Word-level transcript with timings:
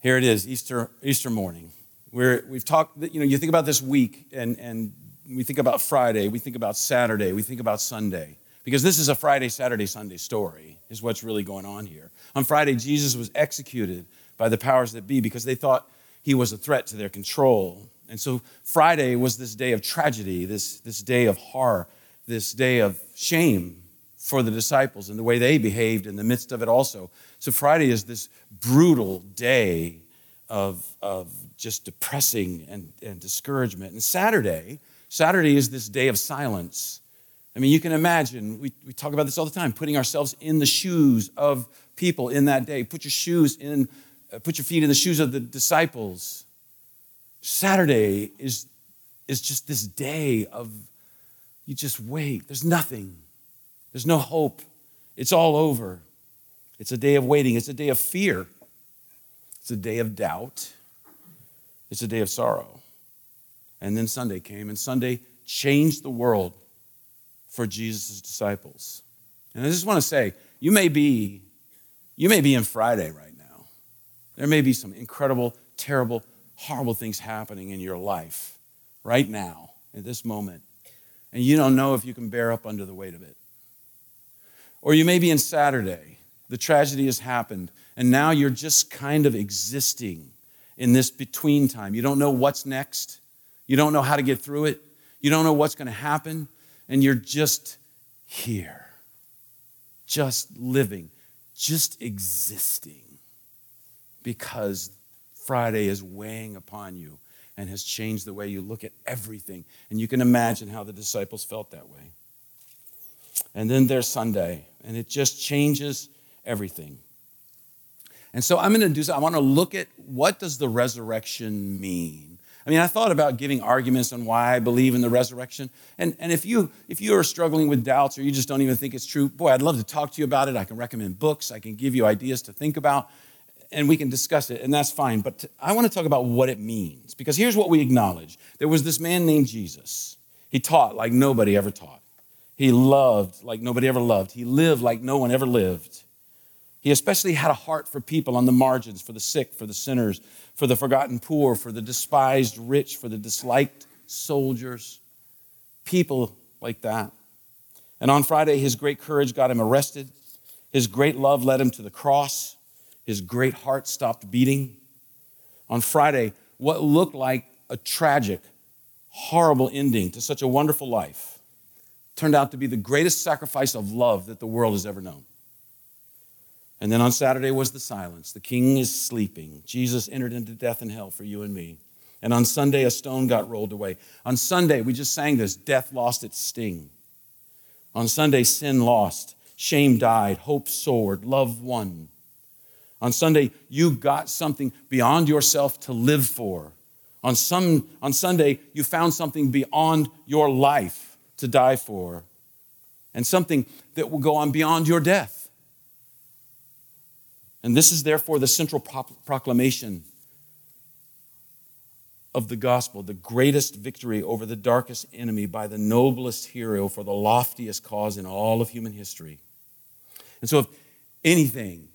Here 0.00 0.16
it 0.16 0.22
is, 0.22 0.46
Easter, 0.46 0.90
Easter 1.02 1.28
morning. 1.28 1.72
Where 2.10 2.44
we've 2.48 2.64
talked, 2.64 2.98
you 2.98 3.18
know, 3.18 3.26
you 3.26 3.36
think 3.36 3.50
about 3.50 3.66
this 3.66 3.82
week 3.82 4.28
and, 4.32 4.58
and 4.60 4.92
we 5.28 5.42
think 5.42 5.58
about 5.58 5.82
Friday, 5.82 6.28
we 6.28 6.38
think 6.38 6.54
about 6.54 6.76
Saturday, 6.76 7.32
we 7.32 7.42
think 7.42 7.58
about 7.58 7.80
Sunday. 7.80 8.38
Because 8.62 8.84
this 8.84 8.98
is 8.98 9.08
a 9.08 9.14
Friday, 9.16 9.48
Saturday, 9.48 9.86
Sunday 9.86 10.16
story, 10.16 10.78
is 10.88 11.02
what's 11.02 11.24
really 11.24 11.42
going 11.42 11.66
on 11.66 11.84
here. 11.84 12.12
On 12.36 12.44
Friday, 12.44 12.76
Jesus 12.76 13.16
was 13.16 13.30
executed 13.34 14.06
by 14.36 14.48
the 14.48 14.56
powers 14.56 14.92
that 14.92 15.06
be 15.06 15.20
because 15.20 15.44
they 15.44 15.56
thought 15.56 15.90
he 16.22 16.34
was 16.34 16.52
a 16.52 16.56
threat 16.56 16.86
to 16.88 16.96
their 16.96 17.08
control. 17.08 17.88
And 18.08 18.20
so 18.20 18.40
Friday 18.62 19.16
was 19.16 19.36
this 19.36 19.56
day 19.56 19.72
of 19.72 19.82
tragedy, 19.82 20.44
this, 20.44 20.78
this 20.80 21.02
day 21.02 21.26
of 21.26 21.36
horror, 21.38 21.88
this 22.28 22.52
day 22.52 22.78
of 22.78 23.00
shame 23.16 23.82
for 24.28 24.42
the 24.42 24.50
disciples 24.50 25.08
and 25.08 25.18
the 25.18 25.22
way 25.22 25.38
they 25.38 25.56
behaved 25.56 26.06
in 26.06 26.14
the 26.14 26.22
midst 26.22 26.52
of 26.52 26.60
it 26.60 26.68
also. 26.68 27.08
So 27.38 27.50
Friday 27.50 27.88
is 27.88 28.04
this 28.04 28.28
brutal 28.60 29.20
day 29.34 30.02
of, 30.50 30.86
of 31.00 31.32
just 31.56 31.86
depressing 31.86 32.66
and, 32.68 32.92
and 33.00 33.18
discouragement. 33.18 33.92
And 33.92 34.02
Saturday, 34.02 34.80
Saturday 35.08 35.56
is 35.56 35.70
this 35.70 35.88
day 35.88 36.08
of 36.08 36.18
silence. 36.18 37.00
I 37.56 37.58
mean, 37.58 37.72
you 37.72 37.80
can 37.80 37.92
imagine, 37.92 38.60
we, 38.60 38.70
we 38.86 38.92
talk 38.92 39.14
about 39.14 39.24
this 39.24 39.38
all 39.38 39.46
the 39.46 39.50
time, 39.50 39.72
putting 39.72 39.96
ourselves 39.96 40.36
in 40.40 40.58
the 40.58 40.66
shoes 40.66 41.30
of 41.34 41.66
people 41.96 42.28
in 42.28 42.44
that 42.44 42.66
day. 42.66 42.84
Put 42.84 43.04
your 43.04 43.10
shoes 43.10 43.56
in, 43.56 43.88
uh, 44.30 44.40
put 44.40 44.58
your 44.58 44.66
feet 44.66 44.82
in 44.82 44.90
the 44.90 44.94
shoes 44.94 45.20
of 45.20 45.32
the 45.32 45.40
disciples. 45.40 46.44
Saturday 47.40 48.30
is, 48.38 48.66
is 49.26 49.40
just 49.40 49.66
this 49.66 49.86
day 49.86 50.44
of, 50.52 50.70
you 51.64 51.74
just 51.74 51.98
wait. 51.98 52.46
There's 52.46 52.62
nothing. 52.62 53.16
There's 53.92 54.06
no 54.06 54.18
hope. 54.18 54.62
It's 55.16 55.32
all 55.32 55.56
over. 55.56 56.00
It's 56.78 56.92
a 56.92 56.96
day 56.96 57.16
of 57.16 57.24
waiting. 57.24 57.54
It's 57.54 57.68
a 57.68 57.74
day 57.74 57.88
of 57.88 57.98
fear. 57.98 58.46
It's 59.60 59.70
a 59.70 59.76
day 59.76 59.98
of 59.98 60.14
doubt. 60.14 60.72
It's 61.90 62.02
a 62.02 62.08
day 62.08 62.20
of 62.20 62.28
sorrow. 62.28 62.80
And 63.80 63.96
then 63.96 64.06
Sunday 64.06 64.40
came, 64.40 64.68
and 64.68 64.78
Sunday 64.78 65.20
changed 65.46 66.02
the 66.02 66.10
world 66.10 66.52
for 67.48 67.66
Jesus' 67.66 68.20
disciples. 68.20 69.02
And 69.54 69.64
I 69.64 69.68
just 69.68 69.86
want 69.86 69.96
to 69.96 70.06
say, 70.06 70.34
you 70.60 70.70
may 70.72 70.88
be, 70.88 71.40
you 72.16 72.28
may 72.28 72.40
be 72.40 72.54
in 72.54 72.64
Friday 72.64 73.10
right 73.10 73.36
now. 73.36 73.66
There 74.36 74.46
may 74.46 74.60
be 74.60 74.72
some 74.72 74.92
incredible, 74.92 75.56
terrible, 75.76 76.24
horrible 76.56 76.94
things 76.94 77.18
happening 77.18 77.70
in 77.70 77.80
your 77.80 77.96
life 77.96 78.56
right 79.04 79.28
now, 79.28 79.70
at 79.96 80.04
this 80.04 80.24
moment. 80.24 80.62
And 81.32 81.42
you 81.42 81.56
don't 81.56 81.76
know 81.76 81.94
if 81.94 82.04
you 82.04 82.14
can 82.14 82.28
bear 82.28 82.52
up 82.52 82.66
under 82.66 82.84
the 82.84 82.94
weight 82.94 83.14
of 83.14 83.22
it. 83.22 83.36
Or 84.80 84.94
you 84.94 85.04
may 85.04 85.18
be 85.18 85.30
in 85.30 85.38
Saturday. 85.38 86.18
The 86.48 86.56
tragedy 86.56 87.06
has 87.06 87.18
happened, 87.18 87.70
and 87.96 88.10
now 88.10 88.30
you're 88.30 88.48
just 88.48 88.90
kind 88.90 89.26
of 89.26 89.34
existing 89.34 90.30
in 90.78 90.92
this 90.92 91.10
between 91.10 91.68
time. 91.68 91.94
You 91.94 92.00
don't 92.00 92.18
know 92.18 92.30
what's 92.30 92.64
next. 92.64 93.18
You 93.66 93.76
don't 93.76 93.92
know 93.92 94.02
how 94.02 94.16
to 94.16 94.22
get 94.22 94.40
through 94.40 94.66
it. 94.66 94.80
You 95.20 95.30
don't 95.30 95.44
know 95.44 95.52
what's 95.52 95.74
going 95.74 95.86
to 95.86 95.92
happen. 95.92 96.48
And 96.88 97.04
you're 97.04 97.14
just 97.14 97.76
here, 98.24 98.86
just 100.06 100.56
living, 100.56 101.10
just 101.54 102.00
existing 102.00 103.18
because 104.22 104.90
Friday 105.44 105.88
is 105.88 106.02
weighing 106.02 106.56
upon 106.56 106.96
you 106.96 107.18
and 107.56 107.68
has 107.68 107.82
changed 107.82 108.24
the 108.24 108.32
way 108.32 108.46
you 108.46 108.62
look 108.62 108.84
at 108.84 108.92
everything. 109.06 109.64
And 109.90 110.00
you 110.00 110.08
can 110.08 110.20
imagine 110.20 110.68
how 110.68 110.84
the 110.84 110.92
disciples 110.92 111.44
felt 111.44 111.72
that 111.72 111.88
way. 111.88 112.12
And 113.54 113.68
then 113.68 113.86
there's 113.86 114.06
Sunday, 114.06 114.67
and 114.84 114.96
it 114.96 115.08
just 115.08 115.40
changes 115.42 116.08
everything. 116.44 116.98
And 118.32 118.44
so 118.44 118.58
I'm 118.58 118.72
going 118.72 118.80
to 118.82 118.88
do 118.88 119.02
so. 119.02 119.14
I 119.14 119.18
want 119.18 119.34
to 119.34 119.40
look 119.40 119.74
at 119.74 119.88
what 120.06 120.38
does 120.38 120.58
the 120.58 120.68
resurrection 120.68 121.80
mean? 121.80 122.38
I 122.66 122.70
mean, 122.70 122.80
I 122.80 122.86
thought 122.86 123.10
about 123.10 123.38
giving 123.38 123.62
arguments 123.62 124.12
on 124.12 124.26
why 124.26 124.54
I 124.54 124.58
believe 124.58 124.94
in 124.94 125.00
the 125.00 125.08
resurrection. 125.08 125.70
And, 125.96 126.14
and 126.18 126.30
if, 126.30 126.44
you, 126.44 126.70
if 126.86 127.00
you 127.00 127.16
are 127.16 127.24
struggling 127.24 127.66
with 127.66 127.82
doubts 127.82 128.18
or 128.18 128.22
you 128.22 128.30
just 128.30 128.46
don't 128.46 128.60
even 128.60 128.76
think 128.76 128.92
it's 128.92 129.06
true, 129.06 129.30
boy, 129.30 129.48
I'd 129.48 129.62
love 129.62 129.78
to 129.78 129.84
talk 129.84 130.12
to 130.12 130.20
you 130.20 130.26
about 130.26 130.50
it. 130.50 130.56
I 130.56 130.64
can 130.64 130.76
recommend 130.76 131.18
books, 131.18 131.50
I 131.50 131.60
can 131.60 131.76
give 131.76 131.94
you 131.94 132.04
ideas 132.04 132.42
to 132.42 132.52
think 132.52 132.76
about, 132.76 133.08
and 133.72 133.88
we 133.88 133.96
can 133.96 134.10
discuss 134.10 134.50
it, 134.50 134.60
and 134.60 134.72
that's 134.72 134.90
fine. 134.90 135.22
But 135.22 135.46
I 135.58 135.72
want 135.72 135.86
to 135.86 135.92
talk 135.92 136.04
about 136.04 136.26
what 136.26 136.50
it 136.50 136.58
means, 136.58 137.14
because 137.14 137.38
here's 137.38 137.56
what 137.56 137.70
we 137.70 137.80
acknowledge 137.80 138.38
there 138.58 138.68
was 138.68 138.84
this 138.84 139.00
man 139.00 139.24
named 139.24 139.46
Jesus. 139.46 140.18
He 140.50 140.60
taught 140.60 140.94
like 140.94 141.12
nobody 141.12 141.56
ever 141.56 141.70
taught. 141.70 142.02
He 142.58 142.72
loved 142.72 143.44
like 143.44 143.60
nobody 143.60 143.86
ever 143.86 144.00
loved. 144.00 144.32
He 144.32 144.44
lived 144.44 144.82
like 144.82 145.00
no 145.00 145.16
one 145.16 145.30
ever 145.30 145.46
lived. 145.46 146.02
He 146.80 146.90
especially 146.90 147.34
had 147.34 147.52
a 147.52 147.54
heart 147.54 147.86
for 147.88 148.00
people 148.00 148.36
on 148.36 148.46
the 148.46 148.52
margins, 148.52 149.00
for 149.00 149.12
the 149.12 149.20
sick, 149.20 149.52
for 149.54 149.64
the 149.64 149.72
sinners, 149.72 150.20
for 150.56 150.66
the 150.66 150.74
forgotten 150.74 151.20
poor, 151.20 151.54
for 151.54 151.70
the 151.70 151.80
despised 151.80 152.58
rich, 152.58 152.96
for 152.96 153.08
the 153.08 153.16
disliked 153.16 153.86
soldiers. 154.08 154.98
People 155.84 156.34
like 156.60 156.80
that. 156.80 157.12
And 158.00 158.10
on 158.10 158.24
Friday, 158.24 158.58
his 158.58 158.74
great 158.74 159.00
courage 159.00 159.34
got 159.34 159.52
him 159.52 159.60
arrested. 159.60 160.08
His 160.72 160.88
great 160.88 161.14
love 161.14 161.44
led 161.44 161.60
him 161.60 161.70
to 161.70 161.82
the 161.82 161.90
cross. 161.90 162.56
His 163.06 163.20
great 163.20 163.54
heart 163.54 163.86
stopped 163.86 164.28
beating. 164.32 164.76
On 165.70 165.80
Friday, 165.80 166.32
what 166.56 166.82
looked 166.82 167.14
like 167.14 167.44
a 167.70 167.76
tragic, 167.76 168.40
horrible 169.10 169.70
ending 169.72 170.10
to 170.10 170.20
such 170.20 170.42
a 170.42 170.48
wonderful 170.48 170.88
life 170.88 171.37
turned 172.18 172.34
out 172.34 172.50
to 172.50 172.56
be 172.56 172.66
the 172.66 172.76
greatest 172.76 173.22
sacrifice 173.22 173.74
of 173.74 173.92
love 173.92 174.26
that 174.26 174.40
the 174.40 174.46
world 174.46 174.74
has 174.74 174.84
ever 174.84 175.00
known. 175.00 175.24
And 176.80 176.92
then 176.92 177.00
on 177.00 177.12
Saturday 177.12 177.50
was 177.50 177.72
the 177.72 177.80
silence. 177.80 178.32
The 178.32 178.40
king 178.40 178.76
is 178.76 178.94
sleeping. 178.94 179.62
Jesus 179.64 180.08
entered 180.10 180.32
into 180.32 180.52
death 180.52 180.82
and 180.82 180.92
hell 180.92 181.10
for 181.10 181.24
you 181.24 181.42
and 181.42 181.54
me. 181.54 181.78
And 182.20 182.32
on 182.32 182.44
Sunday, 182.44 182.84
a 182.84 182.90
stone 182.90 183.26
got 183.26 183.48
rolled 183.48 183.72
away. 183.72 183.96
On 184.24 184.36
Sunday, 184.36 184.80
we 184.80 184.92
just 184.92 185.14
sang 185.14 185.36
this 185.36 185.56
death 185.56 185.92
lost 185.92 186.24
its 186.24 186.38
sting. 186.38 186.90
On 187.94 188.06
Sunday, 188.06 188.44
sin 188.44 188.84
lost, 188.84 189.34
shame 189.56 189.98
died, 189.98 190.38
hope 190.38 190.68
soared, 190.68 191.24
love 191.24 191.62
won. 191.62 192.08
On 193.00 193.12
Sunday, 193.12 193.52
you 193.68 193.92
got 193.92 194.28
something 194.28 194.72
beyond 194.88 195.28
yourself 195.28 195.78
to 195.80 195.92
live 195.92 196.26
for. 196.26 196.72
On, 197.22 197.34
some, 197.34 197.88
on 198.02 198.12
Sunday, 198.12 198.60
you 198.72 198.84
found 198.84 199.14
something 199.14 199.50
beyond 199.50 200.08
your 200.26 200.50
life 200.50 201.07
to 201.38 201.48
die 201.48 201.76
for, 201.76 202.24
and 203.14 203.26
something 203.26 203.66
that 203.94 204.10
will 204.10 204.18
go 204.18 204.36
on 204.36 204.50
beyond 204.50 204.86
your 204.86 205.00
death. 205.00 205.48
And 207.62 207.76
this 207.76 207.90
is 207.90 208.02
therefore 208.02 208.38
the 208.38 208.46
central 208.46 208.80
proclamation 208.80 210.04
of 212.34 212.48
the 212.48 212.56
gospel, 212.56 213.02
the 213.02 213.14
greatest 213.14 213.74
victory 213.74 214.22
over 214.22 214.46
the 214.46 214.56
darkest 214.56 215.06
enemy 215.12 215.46
by 215.46 215.66
the 215.66 215.78
noblest 215.78 216.46
hero 216.46 216.86
for 216.88 217.02
the 217.02 217.12
loftiest 217.12 217.82
cause 217.82 218.16
in 218.16 218.26
all 218.26 218.60
of 218.60 218.68
human 218.68 218.92
history. 218.92 219.38
And 220.40 220.48
so, 220.48 220.60
if 220.60 220.66
anything 221.24 221.88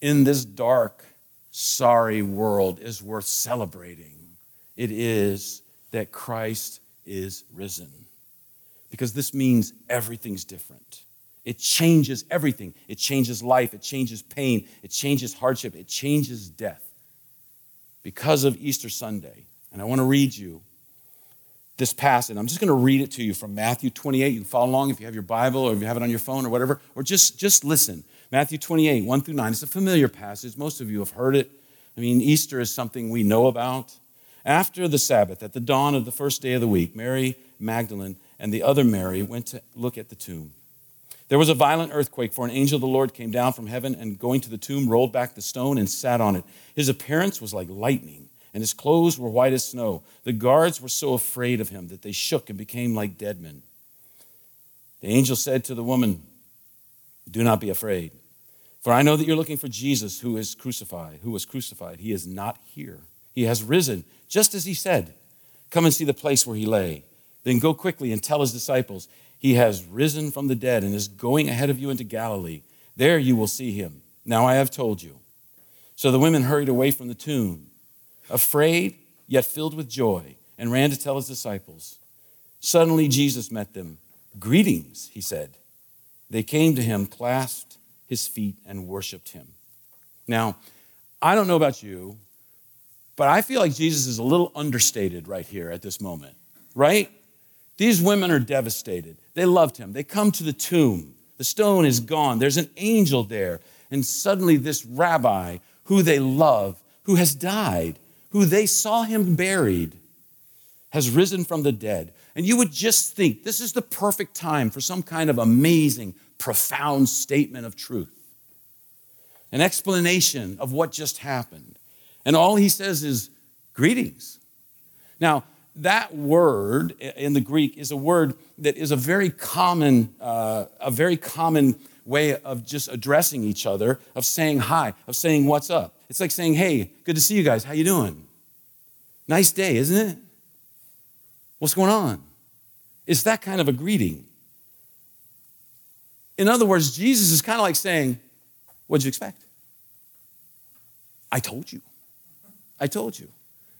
in 0.00 0.24
this 0.24 0.44
dark, 0.44 1.04
sorry 1.52 2.22
world 2.22 2.80
is 2.80 3.02
worth 3.02 3.26
celebrating, 3.26 4.16
it 4.76 4.90
is 4.90 5.62
that 5.92 6.10
Christ 6.10 6.80
is 7.06 7.44
risen 7.54 7.92
because 8.94 9.12
this 9.12 9.34
means 9.34 9.72
everything's 9.88 10.44
different. 10.44 11.02
It 11.44 11.58
changes 11.58 12.24
everything. 12.30 12.74
It 12.86 12.96
changes 12.96 13.42
life, 13.42 13.74
it 13.74 13.82
changes 13.82 14.22
pain, 14.22 14.68
it 14.84 14.92
changes 14.92 15.34
hardship, 15.34 15.74
it 15.74 15.88
changes 15.88 16.48
death 16.48 16.88
because 18.04 18.44
of 18.44 18.56
Easter 18.56 18.88
Sunday. 18.88 19.46
And 19.72 19.82
I 19.82 19.84
want 19.84 19.98
to 19.98 20.04
read 20.04 20.36
you 20.36 20.60
this 21.76 21.92
passage. 21.92 22.36
I'm 22.36 22.46
just 22.46 22.60
going 22.60 22.68
to 22.68 22.74
read 22.74 23.00
it 23.00 23.10
to 23.10 23.24
you 23.24 23.34
from 23.34 23.52
Matthew 23.52 23.90
28. 23.90 24.28
You 24.28 24.38
can 24.38 24.44
follow 24.44 24.70
along 24.70 24.90
if 24.90 25.00
you 25.00 25.06
have 25.06 25.14
your 25.14 25.24
Bible 25.24 25.62
or 25.62 25.72
if 25.72 25.80
you 25.80 25.86
have 25.86 25.96
it 25.96 26.04
on 26.04 26.08
your 26.08 26.20
phone 26.20 26.46
or 26.46 26.48
whatever, 26.48 26.80
or 26.94 27.02
just, 27.02 27.36
just 27.36 27.64
listen. 27.64 28.04
Matthew 28.30 28.58
28, 28.58 29.04
1 29.04 29.20
through 29.22 29.34
9. 29.34 29.50
It's 29.50 29.64
a 29.64 29.66
familiar 29.66 30.06
passage. 30.06 30.56
Most 30.56 30.80
of 30.80 30.88
you 30.88 31.00
have 31.00 31.10
heard 31.10 31.34
it. 31.34 31.50
I 31.96 32.00
mean, 32.00 32.20
Easter 32.20 32.60
is 32.60 32.72
something 32.72 33.10
we 33.10 33.24
know 33.24 33.48
about. 33.48 33.96
After 34.44 34.86
the 34.86 34.98
Sabbath, 34.98 35.42
at 35.42 35.52
the 35.52 35.58
dawn 35.58 35.96
of 35.96 36.04
the 36.04 36.12
first 36.12 36.42
day 36.42 36.52
of 36.52 36.60
the 36.60 36.68
week, 36.68 36.94
Mary 36.94 37.36
Magdalene 37.58 38.14
and 38.44 38.52
the 38.52 38.62
other 38.62 38.84
Mary 38.84 39.22
went 39.22 39.46
to 39.46 39.62
look 39.74 39.96
at 39.96 40.10
the 40.10 40.14
tomb. 40.14 40.52
There 41.28 41.38
was 41.38 41.48
a 41.48 41.54
violent 41.54 41.92
earthquake, 41.94 42.34
for 42.34 42.44
an 42.44 42.50
angel 42.50 42.76
of 42.76 42.82
the 42.82 42.86
Lord 42.86 43.14
came 43.14 43.30
down 43.30 43.54
from 43.54 43.68
heaven 43.68 43.94
and, 43.94 44.18
going 44.18 44.42
to 44.42 44.50
the 44.50 44.58
tomb, 44.58 44.86
rolled 44.86 45.14
back 45.14 45.34
the 45.34 45.40
stone 45.40 45.78
and 45.78 45.88
sat 45.88 46.20
on 46.20 46.36
it. 46.36 46.44
His 46.76 46.90
appearance 46.90 47.40
was 47.40 47.54
like 47.54 47.68
lightning, 47.70 48.28
and 48.52 48.60
his 48.60 48.74
clothes 48.74 49.18
were 49.18 49.30
white 49.30 49.54
as 49.54 49.64
snow. 49.64 50.02
The 50.24 50.34
guards 50.34 50.78
were 50.78 50.90
so 50.90 51.14
afraid 51.14 51.62
of 51.62 51.70
him 51.70 51.88
that 51.88 52.02
they 52.02 52.12
shook 52.12 52.50
and 52.50 52.58
became 52.58 52.94
like 52.94 53.16
dead 53.16 53.40
men. 53.40 53.62
The 55.00 55.08
angel 55.08 55.36
said 55.36 55.64
to 55.64 55.74
the 55.74 55.82
woman, 55.82 56.22
Do 57.30 57.42
not 57.42 57.60
be 57.60 57.70
afraid, 57.70 58.12
for 58.82 58.92
I 58.92 59.00
know 59.00 59.16
that 59.16 59.26
you're 59.26 59.36
looking 59.36 59.56
for 59.56 59.68
Jesus 59.68 60.20
who 60.20 60.36
is 60.36 60.54
crucified, 60.54 61.20
who 61.22 61.30
was 61.30 61.46
crucified. 61.46 62.00
He 62.00 62.12
is 62.12 62.26
not 62.26 62.58
here. 62.66 62.98
He 63.32 63.44
has 63.44 63.62
risen, 63.62 64.04
just 64.28 64.54
as 64.54 64.66
he 64.66 64.74
said. 64.74 65.14
Come 65.70 65.86
and 65.86 65.94
see 65.94 66.04
the 66.04 66.12
place 66.12 66.46
where 66.46 66.56
he 66.58 66.66
lay. 66.66 67.04
Then 67.44 67.58
go 67.58 67.72
quickly 67.72 68.12
and 68.12 68.22
tell 68.22 68.40
his 68.40 68.52
disciples, 68.52 69.08
He 69.38 69.54
has 69.54 69.84
risen 69.84 70.30
from 70.30 70.48
the 70.48 70.54
dead 70.54 70.82
and 70.82 70.94
is 70.94 71.08
going 71.08 71.48
ahead 71.48 71.70
of 71.70 71.78
you 71.78 71.90
into 71.90 72.04
Galilee. 72.04 72.62
There 72.96 73.18
you 73.18 73.36
will 73.36 73.46
see 73.46 73.72
him. 73.72 74.02
Now 74.24 74.46
I 74.46 74.54
have 74.54 74.70
told 74.70 75.02
you. 75.02 75.18
So 75.96 76.10
the 76.10 76.18
women 76.18 76.42
hurried 76.42 76.68
away 76.68 76.90
from 76.90 77.08
the 77.08 77.14
tomb, 77.14 77.70
afraid 78.28 78.96
yet 79.28 79.44
filled 79.44 79.74
with 79.74 79.88
joy, 79.88 80.36
and 80.58 80.72
ran 80.72 80.90
to 80.90 80.98
tell 80.98 81.16
his 81.16 81.28
disciples. 81.28 81.98
Suddenly 82.60 83.08
Jesus 83.08 83.50
met 83.50 83.74
them. 83.74 83.98
Greetings, 84.38 85.10
he 85.12 85.20
said. 85.20 85.56
They 86.30 86.42
came 86.42 86.74
to 86.74 86.82
him, 86.82 87.06
clasped 87.06 87.76
his 88.06 88.26
feet, 88.26 88.56
and 88.66 88.88
worshiped 88.88 89.30
him. 89.30 89.46
Now, 90.26 90.56
I 91.20 91.34
don't 91.34 91.46
know 91.46 91.56
about 91.56 91.82
you, 91.82 92.18
but 93.16 93.28
I 93.28 93.42
feel 93.42 93.60
like 93.60 93.74
Jesus 93.74 94.06
is 94.06 94.18
a 94.18 94.22
little 94.22 94.50
understated 94.56 95.28
right 95.28 95.46
here 95.46 95.70
at 95.70 95.82
this 95.82 96.00
moment, 96.00 96.34
right? 96.74 97.10
These 97.76 98.00
women 98.00 98.30
are 98.30 98.38
devastated. 98.38 99.16
They 99.34 99.44
loved 99.44 99.76
him. 99.76 99.92
They 99.92 100.04
come 100.04 100.30
to 100.32 100.44
the 100.44 100.52
tomb. 100.52 101.14
The 101.38 101.44
stone 101.44 101.84
is 101.84 102.00
gone. 102.00 102.38
There's 102.38 102.56
an 102.56 102.70
angel 102.76 103.24
there. 103.24 103.60
And 103.90 104.04
suddenly, 104.04 104.56
this 104.56 104.84
rabbi 104.84 105.58
who 105.84 106.02
they 106.02 106.18
love, 106.18 106.82
who 107.04 107.16
has 107.16 107.34
died, 107.34 107.98
who 108.30 108.44
they 108.44 108.66
saw 108.66 109.02
him 109.02 109.36
buried, 109.36 109.96
has 110.90 111.10
risen 111.10 111.44
from 111.44 111.62
the 111.62 111.72
dead. 111.72 112.12
And 112.36 112.46
you 112.46 112.56
would 112.56 112.72
just 112.72 113.14
think 113.14 113.42
this 113.42 113.60
is 113.60 113.72
the 113.72 113.82
perfect 113.82 114.34
time 114.34 114.70
for 114.70 114.80
some 114.80 115.02
kind 115.02 115.30
of 115.30 115.38
amazing, 115.38 116.14
profound 116.38 117.08
statement 117.08 117.66
of 117.66 117.76
truth, 117.76 118.12
an 119.52 119.60
explanation 119.60 120.56
of 120.58 120.72
what 120.72 120.92
just 120.92 121.18
happened. 121.18 121.78
And 122.24 122.34
all 122.34 122.56
he 122.56 122.68
says 122.68 123.04
is, 123.04 123.30
Greetings. 123.74 124.38
Now, 125.18 125.42
that 125.76 126.14
word 126.14 126.92
in 127.00 127.32
the 127.32 127.40
Greek 127.40 127.76
is 127.76 127.90
a 127.90 127.96
word 127.96 128.34
that 128.58 128.76
is 128.76 128.90
a 128.90 128.96
very 128.96 129.30
common, 129.30 130.14
uh, 130.20 130.66
a 130.80 130.90
very 130.90 131.16
common 131.16 131.78
way 132.04 132.36
of 132.36 132.64
just 132.64 132.88
addressing 132.88 133.42
each 133.42 133.66
other, 133.66 133.98
of 134.14 134.24
saying 134.24 134.58
hi, 134.58 134.94
of 135.06 135.16
saying 135.16 135.46
what's 135.46 135.70
up. 135.70 135.96
It's 136.08 136.20
like 136.20 136.30
saying, 136.30 136.54
"Hey, 136.54 136.90
good 137.04 137.16
to 137.16 137.20
see 137.20 137.34
you 137.34 137.42
guys. 137.42 137.64
How 137.64 137.72
you 137.72 137.84
doing? 137.84 138.26
Nice 139.26 139.50
day, 139.50 139.76
isn't 139.76 140.10
it? 140.10 140.18
What's 141.58 141.74
going 141.74 141.90
on?" 141.90 142.22
It's 143.06 143.22
that 143.24 143.42
kind 143.42 143.60
of 143.60 143.68
a 143.68 143.72
greeting. 143.72 144.26
In 146.36 146.48
other 146.48 146.66
words, 146.66 146.96
Jesus 146.96 147.30
is 147.30 147.42
kind 147.42 147.58
of 147.58 147.62
like 147.62 147.76
saying, 147.76 148.20
"What'd 148.86 149.04
you 149.04 149.08
expect? 149.08 149.42
I 151.32 151.40
told 151.40 151.72
you. 151.72 151.80
I 152.78 152.86
told 152.86 153.18
you." 153.18 153.28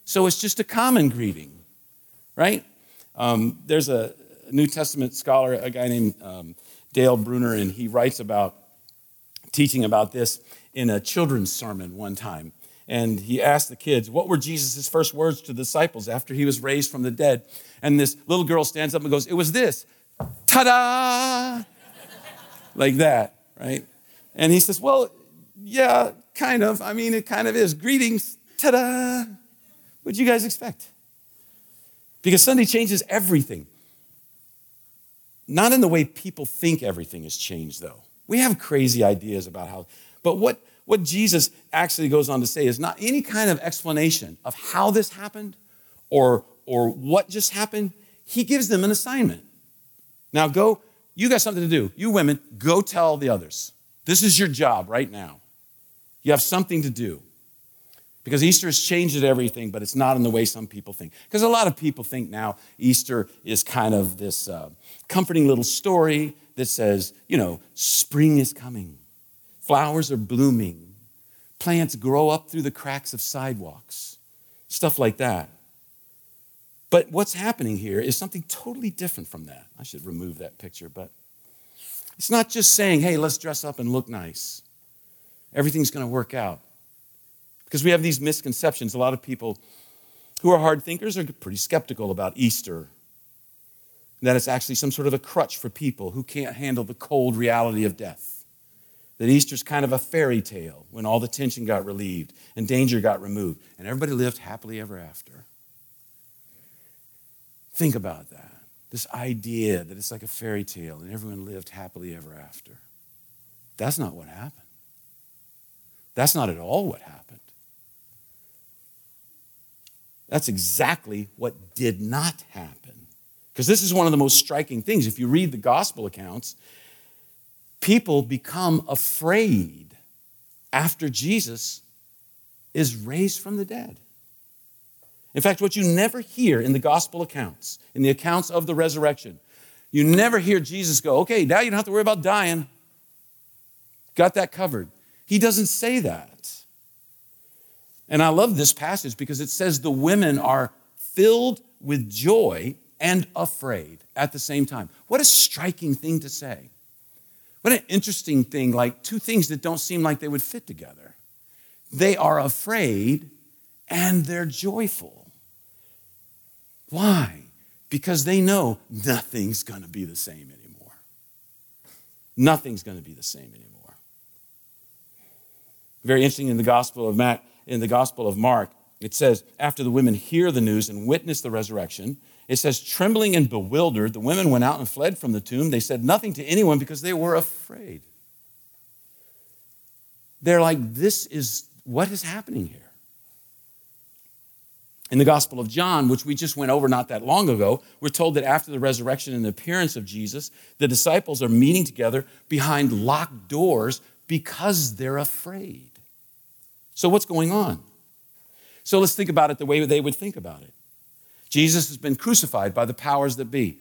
So 0.04 0.26
it's 0.26 0.40
just 0.40 0.60
a 0.60 0.64
common 0.64 1.08
greeting, 1.08 1.53
right? 2.36 2.64
Um, 3.16 3.58
there's 3.66 3.88
a 3.88 4.14
New 4.50 4.66
Testament 4.66 5.14
scholar, 5.14 5.54
a 5.54 5.70
guy 5.70 5.88
named 5.88 6.14
um, 6.22 6.54
Dale 6.92 7.16
Bruner, 7.16 7.54
and 7.54 7.70
he 7.70 7.88
writes 7.88 8.20
about 8.20 8.54
teaching 9.52 9.84
about 9.84 10.12
this 10.12 10.40
in 10.74 10.90
a 10.90 11.00
children's 11.00 11.52
sermon 11.52 11.96
one 11.96 12.14
time. 12.14 12.52
And 12.86 13.18
he 13.18 13.40
asked 13.40 13.70
the 13.70 13.76
kids, 13.76 14.10
What 14.10 14.28
were 14.28 14.36
Jesus' 14.36 14.88
first 14.88 15.14
words 15.14 15.40
to 15.42 15.52
the 15.52 15.62
disciples 15.62 16.08
after 16.08 16.34
he 16.34 16.44
was 16.44 16.60
raised 16.60 16.90
from 16.90 17.02
the 17.02 17.10
dead? 17.10 17.44
And 17.80 17.98
this 17.98 18.16
little 18.26 18.44
girl 18.44 18.64
stands 18.64 18.94
up 18.94 19.02
and 19.02 19.10
goes, 19.10 19.26
It 19.26 19.34
was 19.34 19.52
this 19.52 19.86
ta 20.46 20.64
da! 20.64 21.64
like 22.74 22.96
that, 22.96 23.34
right? 23.58 23.86
And 24.34 24.52
he 24.52 24.60
says, 24.60 24.80
Well, 24.80 25.10
yeah, 25.56 26.10
kind 26.34 26.62
of. 26.62 26.82
I 26.82 26.92
mean, 26.92 27.14
it 27.14 27.26
kind 27.26 27.48
of 27.48 27.56
is. 27.56 27.72
Greetings, 27.72 28.36
ta 28.58 28.70
da! 28.70 29.24
What'd 30.02 30.18
you 30.18 30.26
guys 30.26 30.44
expect? 30.44 30.88
Because 32.24 32.42
Sunday 32.42 32.64
changes 32.64 33.02
everything. 33.08 33.66
Not 35.46 35.72
in 35.72 35.82
the 35.82 35.88
way 35.88 36.06
people 36.06 36.46
think 36.46 36.82
everything 36.82 37.22
has 37.24 37.36
changed, 37.36 37.82
though. 37.82 38.02
We 38.26 38.38
have 38.38 38.58
crazy 38.58 39.04
ideas 39.04 39.46
about 39.46 39.68
how, 39.68 39.86
but 40.22 40.38
what, 40.38 40.58
what 40.86 41.02
Jesus 41.02 41.50
actually 41.70 42.08
goes 42.08 42.30
on 42.30 42.40
to 42.40 42.46
say 42.46 42.66
is 42.66 42.80
not 42.80 42.96
any 42.98 43.20
kind 43.20 43.50
of 43.50 43.60
explanation 43.60 44.38
of 44.42 44.54
how 44.54 44.90
this 44.90 45.10
happened 45.12 45.54
or, 46.08 46.46
or 46.64 46.88
what 46.88 47.28
just 47.28 47.52
happened. 47.52 47.92
He 48.24 48.42
gives 48.42 48.68
them 48.68 48.84
an 48.84 48.90
assignment. 48.90 49.44
Now 50.32 50.48
go, 50.48 50.80
you 51.14 51.28
got 51.28 51.42
something 51.42 51.62
to 51.62 51.68
do. 51.68 51.92
You 51.94 52.10
women, 52.10 52.40
go 52.56 52.80
tell 52.80 53.18
the 53.18 53.28
others. 53.28 53.72
This 54.06 54.22
is 54.22 54.38
your 54.38 54.48
job 54.48 54.88
right 54.88 55.10
now. 55.10 55.40
You 56.22 56.32
have 56.32 56.40
something 56.40 56.80
to 56.82 56.90
do. 56.90 57.20
Because 58.24 58.42
Easter 58.42 58.66
has 58.66 58.80
changed 58.80 59.22
everything, 59.22 59.70
but 59.70 59.82
it's 59.82 59.94
not 59.94 60.16
in 60.16 60.22
the 60.22 60.30
way 60.30 60.46
some 60.46 60.66
people 60.66 60.94
think. 60.94 61.12
Because 61.24 61.42
a 61.42 61.48
lot 61.48 61.66
of 61.66 61.76
people 61.76 62.02
think 62.02 62.30
now 62.30 62.56
Easter 62.78 63.28
is 63.44 63.62
kind 63.62 63.94
of 63.94 64.16
this 64.16 64.48
uh, 64.48 64.70
comforting 65.08 65.46
little 65.46 65.64
story 65.64 66.34
that 66.56 66.66
says, 66.66 67.12
you 67.28 67.36
know, 67.36 67.60
spring 67.74 68.38
is 68.38 68.52
coming, 68.54 68.96
flowers 69.60 70.10
are 70.10 70.16
blooming, 70.16 70.94
plants 71.58 71.96
grow 71.96 72.30
up 72.30 72.48
through 72.48 72.62
the 72.62 72.70
cracks 72.70 73.12
of 73.12 73.20
sidewalks, 73.20 74.16
stuff 74.68 74.98
like 74.98 75.18
that. 75.18 75.50
But 76.88 77.10
what's 77.10 77.34
happening 77.34 77.76
here 77.76 78.00
is 78.00 78.16
something 78.16 78.44
totally 78.48 78.90
different 78.90 79.28
from 79.28 79.46
that. 79.46 79.66
I 79.78 79.82
should 79.82 80.06
remove 80.06 80.38
that 80.38 80.58
picture, 80.58 80.88
but 80.88 81.10
it's 82.16 82.30
not 82.30 82.48
just 82.48 82.74
saying, 82.74 83.00
hey, 83.00 83.16
let's 83.16 83.36
dress 83.36 83.64
up 83.64 83.78
and 83.78 83.90
look 83.90 84.08
nice. 84.08 84.62
Everything's 85.54 85.90
going 85.90 86.06
to 86.06 86.10
work 86.10 86.34
out. 86.34 86.60
Because 87.74 87.82
we 87.82 87.90
have 87.90 88.04
these 88.04 88.20
misconceptions. 88.20 88.94
A 88.94 88.98
lot 88.98 89.14
of 89.14 89.20
people 89.20 89.58
who 90.42 90.50
are 90.52 90.60
hard 90.60 90.84
thinkers 90.84 91.18
are 91.18 91.24
pretty 91.24 91.56
skeptical 91.56 92.12
about 92.12 92.34
Easter. 92.36 92.86
That 94.22 94.36
it's 94.36 94.46
actually 94.46 94.76
some 94.76 94.92
sort 94.92 95.08
of 95.08 95.12
a 95.12 95.18
crutch 95.18 95.58
for 95.58 95.68
people 95.68 96.12
who 96.12 96.22
can't 96.22 96.54
handle 96.54 96.84
the 96.84 96.94
cold 96.94 97.34
reality 97.34 97.84
of 97.84 97.96
death. 97.96 98.44
That 99.18 99.28
Easter's 99.28 99.64
kind 99.64 99.84
of 99.84 99.92
a 99.92 99.98
fairy 99.98 100.40
tale 100.40 100.86
when 100.92 101.04
all 101.04 101.18
the 101.18 101.26
tension 101.26 101.64
got 101.64 101.84
relieved 101.84 102.32
and 102.54 102.68
danger 102.68 103.00
got 103.00 103.20
removed 103.20 103.60
and 103.76 103.88
everybody 103.88 104.12
lived 104.12 104.38
happily 104.38 104.80
ever 104.80 104.96
after. 104.96 105.44
Think 107.72 107.96
about 107.96 108.30
that. 108.30 108.52
This 108.90 109.08
idea 109.12 109.82
that 109.82 109.96
it's 109.96 110.12
like 110.12 110.22
a 110.22 110.28
fairy 110.28 110.62
tale 110.62 111.00
and 111.00 111.12
everyone 111.12 111.44
lived 111.44 111.70
happily 111.70 112.14
ever 112.14 112.36
after. 112.36 112.78
That's 113.78 113.98
not 113.98 114.14
what 114.14 114.28
happened. 114.28 114.62
That's 116.14 116.36
not 116.36 116.48
at 116.48 116.58
all 116.58 116.86
what 116.86 117.00
happened. 117.00 117.40
That's 120.28 120.48
exactly 120.48 121.28
what 121.36 121.74
did 121.74 122.00
not 122.00 122.42
happen. 122.50 123.06
Because 123.52 123.66
this 123.66 123.82
is 123.82 123.94
one 123.94 124.06
of 124.06 124.10
the 124.10 124.18
most 124.18 124.38
striking 124.38 124.82
things. 124.82 125.06
If 125.06 125.18
you 125.18 125.28
read 125.28 125.52
the 125.52 125.58
gospel 125.58 126.06
accounts, 126.06 126.56
people 127.80 128.22
become 128.22 128.84
afraid 128.88 129.96
after 130.72 131.08
Jesus 131.08 131.82
is 132.72 132.96
raised 132.96 133.40
from 133.40 133.56
the 133.56 133.64
dead. 133.64 134.00
In 135.34 135.42
fact, 135.42 135.60
what 135.60 135.76
you 135.76 135.84
never 135.84 136.20
hear 136.20 136.60
in 136.60 136.72
the 136.72 136.78
gospel 136.78 137.22
accounts, 137.22 137.78
in 137.94 138.02
the 138.02 138.10
accounts 138.10 138.50
of 138.50 138.66
the 138.66 138.74
resurrection, 138.74 139.38
you 139.90 140.02
never 140.02 140.40
hear 140.40 140.58
Jesus 140.58 141.00
go, 141.00 141.18
okay, 141.18 141.44
now 141.44 141.60
you 141.60 141.70
don't 141.70 141.76
have 141.76 141.84
to 141.84 141.92
worry 141.92 142.00
about 142.00 142.22
dying. 142.22 142.68
Got 144.16 144.34
that 144.34 144.50
covered. 144.50 144.88
He 145.24 145.38
doesn't 145.38 145.66
say 145.66 146.00
that. 146.00 146.33
And 148.14 148.22
I 148.22 148.28
love 148.28 148.56
this 148.56 148.72
passage 148.72 149.16
because 149.16 149.40
it 149.40 149.50
says 149.50 149.80
the 149.80 149.90
women 149.90 150.38
are 150.38 150.70
filled 150.94 151.60
with 151.80 152.08
joy 152.08 152.76
and 153.00 153.26
afraid 153.34 154.04
at 154.14 154.30
the 154.30 154.38
same 154.38 154.66
time. 154.66 154.88
What 155.08 155.20
a 155.20 155.24
striking 155.24 155.96
thing 155.96 156.20
to 156.20 156.28
say. 156.28 156.70
What 157.62 157.72
an 157.72 157.82
interesting 157.88 158.44
thing, 158.44 158.70
like 158.70 159.02
two 159.02 159.18
things 159.18 159.48
that 159.48 159.62
don't 159.62 159.80
seem 159.80 160.04
like 160.04 160.20
they 160.20 160.28
would 160.28 160.44
fit 160.44 160.64
together. 160.64 161.16
They 161.92 162.16
are 162.16 162.38
afraid 162.38 163.30
and 163.88 164.24
they're 164.26 164.46
joyful. 164.46 165.32
Why? 166.90 167.46
Because 167.90 168.22
they 168.22 168.40
know 168.40 168.78
nothing's 168.88 169.64
going 169.64 169.82
to 169.82 169.88
be 169.88 170.04
the 170.04 170.14
same 170.14 170.52
anymore. 170.56 171.00
Nothing's 172.36 172.84
going 172.84 172.96
to 172.96 173.02
be 173.02 173.14
the 173.14 173.24
same 173.24 173.50
anymore. 173.52 173.96
Very 176.04 176.20
interesting 176.20 176.46
in 176.46 176.58
the 176.58 176.62
Gospel 176.62 177.08
of 177.08 177.16
Matt 177.16 177.42
in 177.66 177.80
the 177.80 177.88
Gospel 177.88 178.26
of 178.26 178.36
Mark, 178.36 178.70
it 179.00 179.14
says, 179.14 179.44
after 179.58 179.82
the 179.82 179.90
women 179.90 180.14
hear 180.14 180.50
the 180.50 180.60
news 180.60 180.88
and 180.88 181.06
witness 181.06 181.40
the 181.40 181.50
resurrection, 181.50 182.16
it 182.48 182.56
says, 182.56 182.80
trembling 182.80 183.34
and 183.34 183.48
bewildered, 183.48 184.12
the 184.12 184.20
women 184.20 184.50
went 184.50 184.64
out 184.64 184.78
and 184.78 184.88
fled 184.88 185.18
from 185.18 185.32
the 185.32 185.40
tomb. 185.40 185.70
They 185.70 185.80
said 185.80 186.04
nothing 186.04 186.32
to 186.34 186.44
anyone 186.44 186.78
because 186.78 187.00
they 187.00 187.12
were 187.12 187.34
afraid. 187.34 188.02
They're 190.42 190.60
like, 190.60 190.78
this 190.94 191.26
is 191.26 191.64
what 191.84 192.10
is 192.10 192.22
happening 192.22 192.66
here. 192.66 192.80
In 195.10 195.18
the 195.18 195.24
Gospel 195.24 195.60
of 195.60 195.68
John, 195.68 196.08
which 196.08 196.24
we 196.24 196.34
just 196.34 196.56
went 196.56 196.70
over 196.70 196.88
not 196.88 197.08
that 197.08 197.24
long 197.24 197.48
ago, 197.48 197.82
we're 198.00 198.08
told 198.08 198.34
that 198.34 198.44
after 198.44 198.70
the 198.70 198.80
resurrection 198.80 199.34
and 199.34 199.44
the 199.44 199.50
appearance 199.50 199.96
of 199.96 200.04
Jesus, 200.04 200.50
the 200.78 200.88
disciples 200.88 201.42
are 201.42 201.48
meeting 201.48 201.84
together 201.84 202.26
behind 202.48 202.92
locked 202.92 203.48
doors 203.48 204.00
because 204.26 204.96
they're 204.96 205.18
afraid. 205.18 205.93
So, 206.94 207.08
what's 207.08 207.24
going 207.24 207.52
on? 207.52 207.82
So, 208.84 209.00
let's 209.00 209.14
think 209.14 209.28
about 209.28 209.50
it 209.50 209.58
the 209.58 209.66
way 209.66 209.84
they 209.84 210.00
would 210.00 210.14
think 210.14 210.36
about 210.36 210.62
it. 210.62 210.72
Jesus 211.50 211.88
has 211.88 211.96
been 211.96 212.16
crucified 212.16 212.74
by 212.74 212.84
the 212.84 212.94
powers 212.94 213.36
that 213.36 213.46
be. 213.46 213.78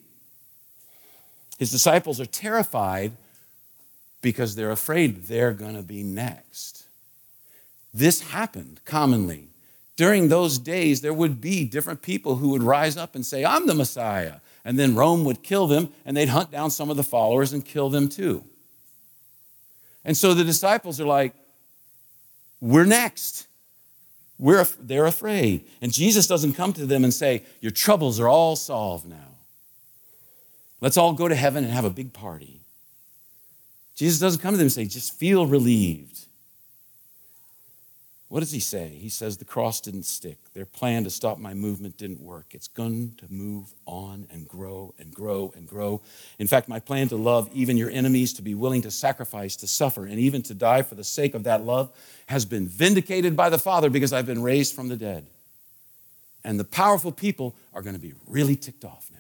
His 1.58 1.72
disciples 1.72 2.20
are 2.20 2.26
terrified 2.26 3.14
because 4.22 4.56
they're 4.56 4.72
afraid 4.72 5.24
they're 5.24 5.54
going 5.54 5.76
to 5.76 5.84
be 5.84 6.04
next. 6.04 6.86
This 7.94 8.22
happened 8.22 8.80
commonly. 8.86 9.48
During 9.96 10.30
those 10.30 10.58
days, 10.58 11.02
there 11.02 11.14
would 11.14 11.40
be 11.40 11.66
different 11.66 12.02
people 12.02 12.38
who 12.38 12.50
would 12.50 12.64
rise 12.64 12.98
up 12.98 13.14
and 13.14 13.24
say, 13.24 13.46
I'm 13.46 13.68
the 13.68 13.76
Messiah. 13.76 14.38
And 14.66 14.80
then 14.80 14.96
Rome 14.96 15.24
would 15.26 15.44
kill 15.44 15.68
them, 15.68 15.90
and 16.06 16.18
they'd 16.18 16.30
hunt 16.30 16.50
down 16.50 16.72
some 16.72 16.90
of 16.90 16.98
the 16.98 17.04
followers 17.04 17.54
and 17.54 17.64
kill 17.64 17.90
them 17.90 18.10
too. 18.10 18.44
And 20.04 20.18
so 20.18 20.34
the 20.34 20.44
disciples 20.44 21.00
are 21.00 21.06
like, 21.06 21.36
We're 22.64 22.86
next. 22.86 23.48
We're, 24.40 24.66
they're 24.80 25.06
afraid. 25.06 25.68
And 25.82 25.92
Jesus 25.92 26.28
doesn't 26.28 26.54
come 26.54 26.72
to 26.74 26.86
them 26.86 27.04
and 27.04 27.14
say, 27.14 27.44
Your 27.60 27.74
troubles 27.74 28.22
are 28.22 28.30
all 28.30 28.56
solved 28.56 29.06
now. 29.06 29.36
Let's 30.80 30.96
all 30.96 31.12
go 31.12 31.28
to 31.28 31.36
heaven 31.36 31.66
and 31.66 31.74
have 31.74 31.84
a 31.84 31.90
big 31.90 32.14
party. 32.14 32.62
Jesus 33.98 34.18
doesn't 34.18 34.42
come 34.42 34.54
to 34.54 34.58
them 34.58 34.68
and 34.68 34.72
say, 34.72 34.86
Just 34.86 35.14
feel 35.20 35.46
relieved. 35.46 36.22
What 38.34 38.40
does 38.40 38.52
he 38.52 38.62
say? 38.62 38.88
He 38.88 39.10
says, 39.10 39.38
The 39.38 39.46
cross 39.46 39.80
didn't 39.80 40.06
stick. 40.06 40.40
Their 40.56 40.66
plan 40.66 41.04
to 41.04 41.12
stop 41.12 41.38
my 41.38 41.54
movement 41.54 41.98
didn't 41.98 42.20
work. 42.20 42.48
It's 42.56 42.68
going 42.68 43.14
to 43.20 43.32
move 43.32 43.76
on 43.86 44.26
and 44.32 44.48
grow 44.48 44.96
and 44.98 45.14
grow 45.14 45.54
and 45.56 45.68
grow. 45.68 46.02
In 46.40 46.48
fact, 46.48 46.68
my 46.68 46.80
plan 46.80 47.10
to 47.10 47.16
love 47.16 47.48
even 47.54 47.78
your 47.78 47.92
enemies, 47.92 48.34
to 48.34 48.42
be 48.42 48.56
willing 48.56 48.82
to 48.82 48.90
sacrifice, 48.90 49.56
to 49.58 49.68
suffer, 49.68 50.08
and 50.08 50.18
even 50.18 50.42
to 50.42 50.56
die 50.56 50.82
for 50.82 50.96
the 50.96 51.04
sake 51.04 51.36
of 51.36 51.44
that 51.44 51.64
love 51.64 51.92
has 52.26 52.44
been 52.44 52.68
vindicated 52.68 53.36
by 53.36 53.52
the 53.52 53.60
Father 53.60 53.92
because 53.92 54.12
I've 54.12 54.26
been 54.26 54.42
raised 54.42 54.74
from 54.74 54.88
the 54.88 54.98
dead. 54.98 55.28
And 56.44 56.60
the 56.60 56.64
powerful 56.64 57.12
people 57.12 57.54
are 57.72 57.84
going 57.84 57.96
to 57.96 58.02
be 58.02 58.16
really 58.26 58.56
ticked 58.56 58.84
off 58.84 59.12
now. 59.14 59.20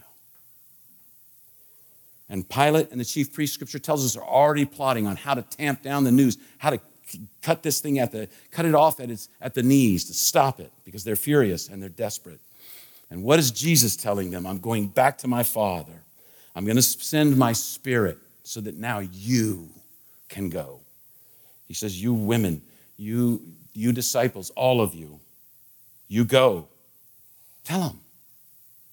And 2.29 2.49
Pilate 2.49 2.89
and 2.89 2.99
the 2.99 3.05
chief 3.05 3.31
priest, 3.31 3.53
scripture 3.53 3.77
tells 3.77 4.03
us, 4.03 4.17
are 4.17 4.27
already 4.27 4.65
plotting 4.65 5.05
on 5.05 5.17
how 5.17 5.35
to 5.35 5.43
tamp 5.43 5.83
down 5.83 6.03
the 6.03 6.11
news, 6.11 6.39
how 6.57 6.71
to 6.71 6.79
cut 7.41 7.63
this 7.63 7.79
thing 7.79 7.99
at 7.99 8.11
the, 8.11 8.27
cut 8.51 8.65
it 8.65 8.75
off 8.75 8.99
at, 8.99 9.09
its, 9.09 9.29
at 9.41 9.53
the 9.53 9.63
knees 9.63 10.05
to 10.05 10.13
stop 10.13 10.59
it 10.59 10.71
because 10.85 11.03
they're 11.03 11.15
furious 11.15 11.69
and 11.69 11.81
they're 11.81 11.89
desperate. 11.89 12.39
And 13.09 13.23
what 13.23 13.39
is 13.39 13.51
Jesus 13.51 13.95
telling 13.95 14.31
them? 14.31 14.45
I'm 14.47 14.59
going 14.59 14.87
back 14.87 15.17
to 15.19 15.27
my 15.27 15.43
Father. 15.43 16.03
I'm 16.55 16.65
going 16.65 16.77
to 16.77 16.81
send 16.81 17.37
my 17.37 17.53
spirit 17.53 18.17
so 18.43 18.61
that 18.61 18.75
now 18.75 18.99
you 18.99 19.69
can 20.29 20.49
go. 20.49 20.79
He 21.67 21.73
says, 21.73 22.01
You 22.01 22.13
women, 22.13 22.61
you, 22.97 23.41
you 23.73 23.91
disciples, 23.91 24.49
all 24.51 24.81
of 24.81 24.93
you, 24.93 25.19
you 26.07 26.25
go. 26.25 26.67
Tell 27.63 27.79
them. 27.79 27.99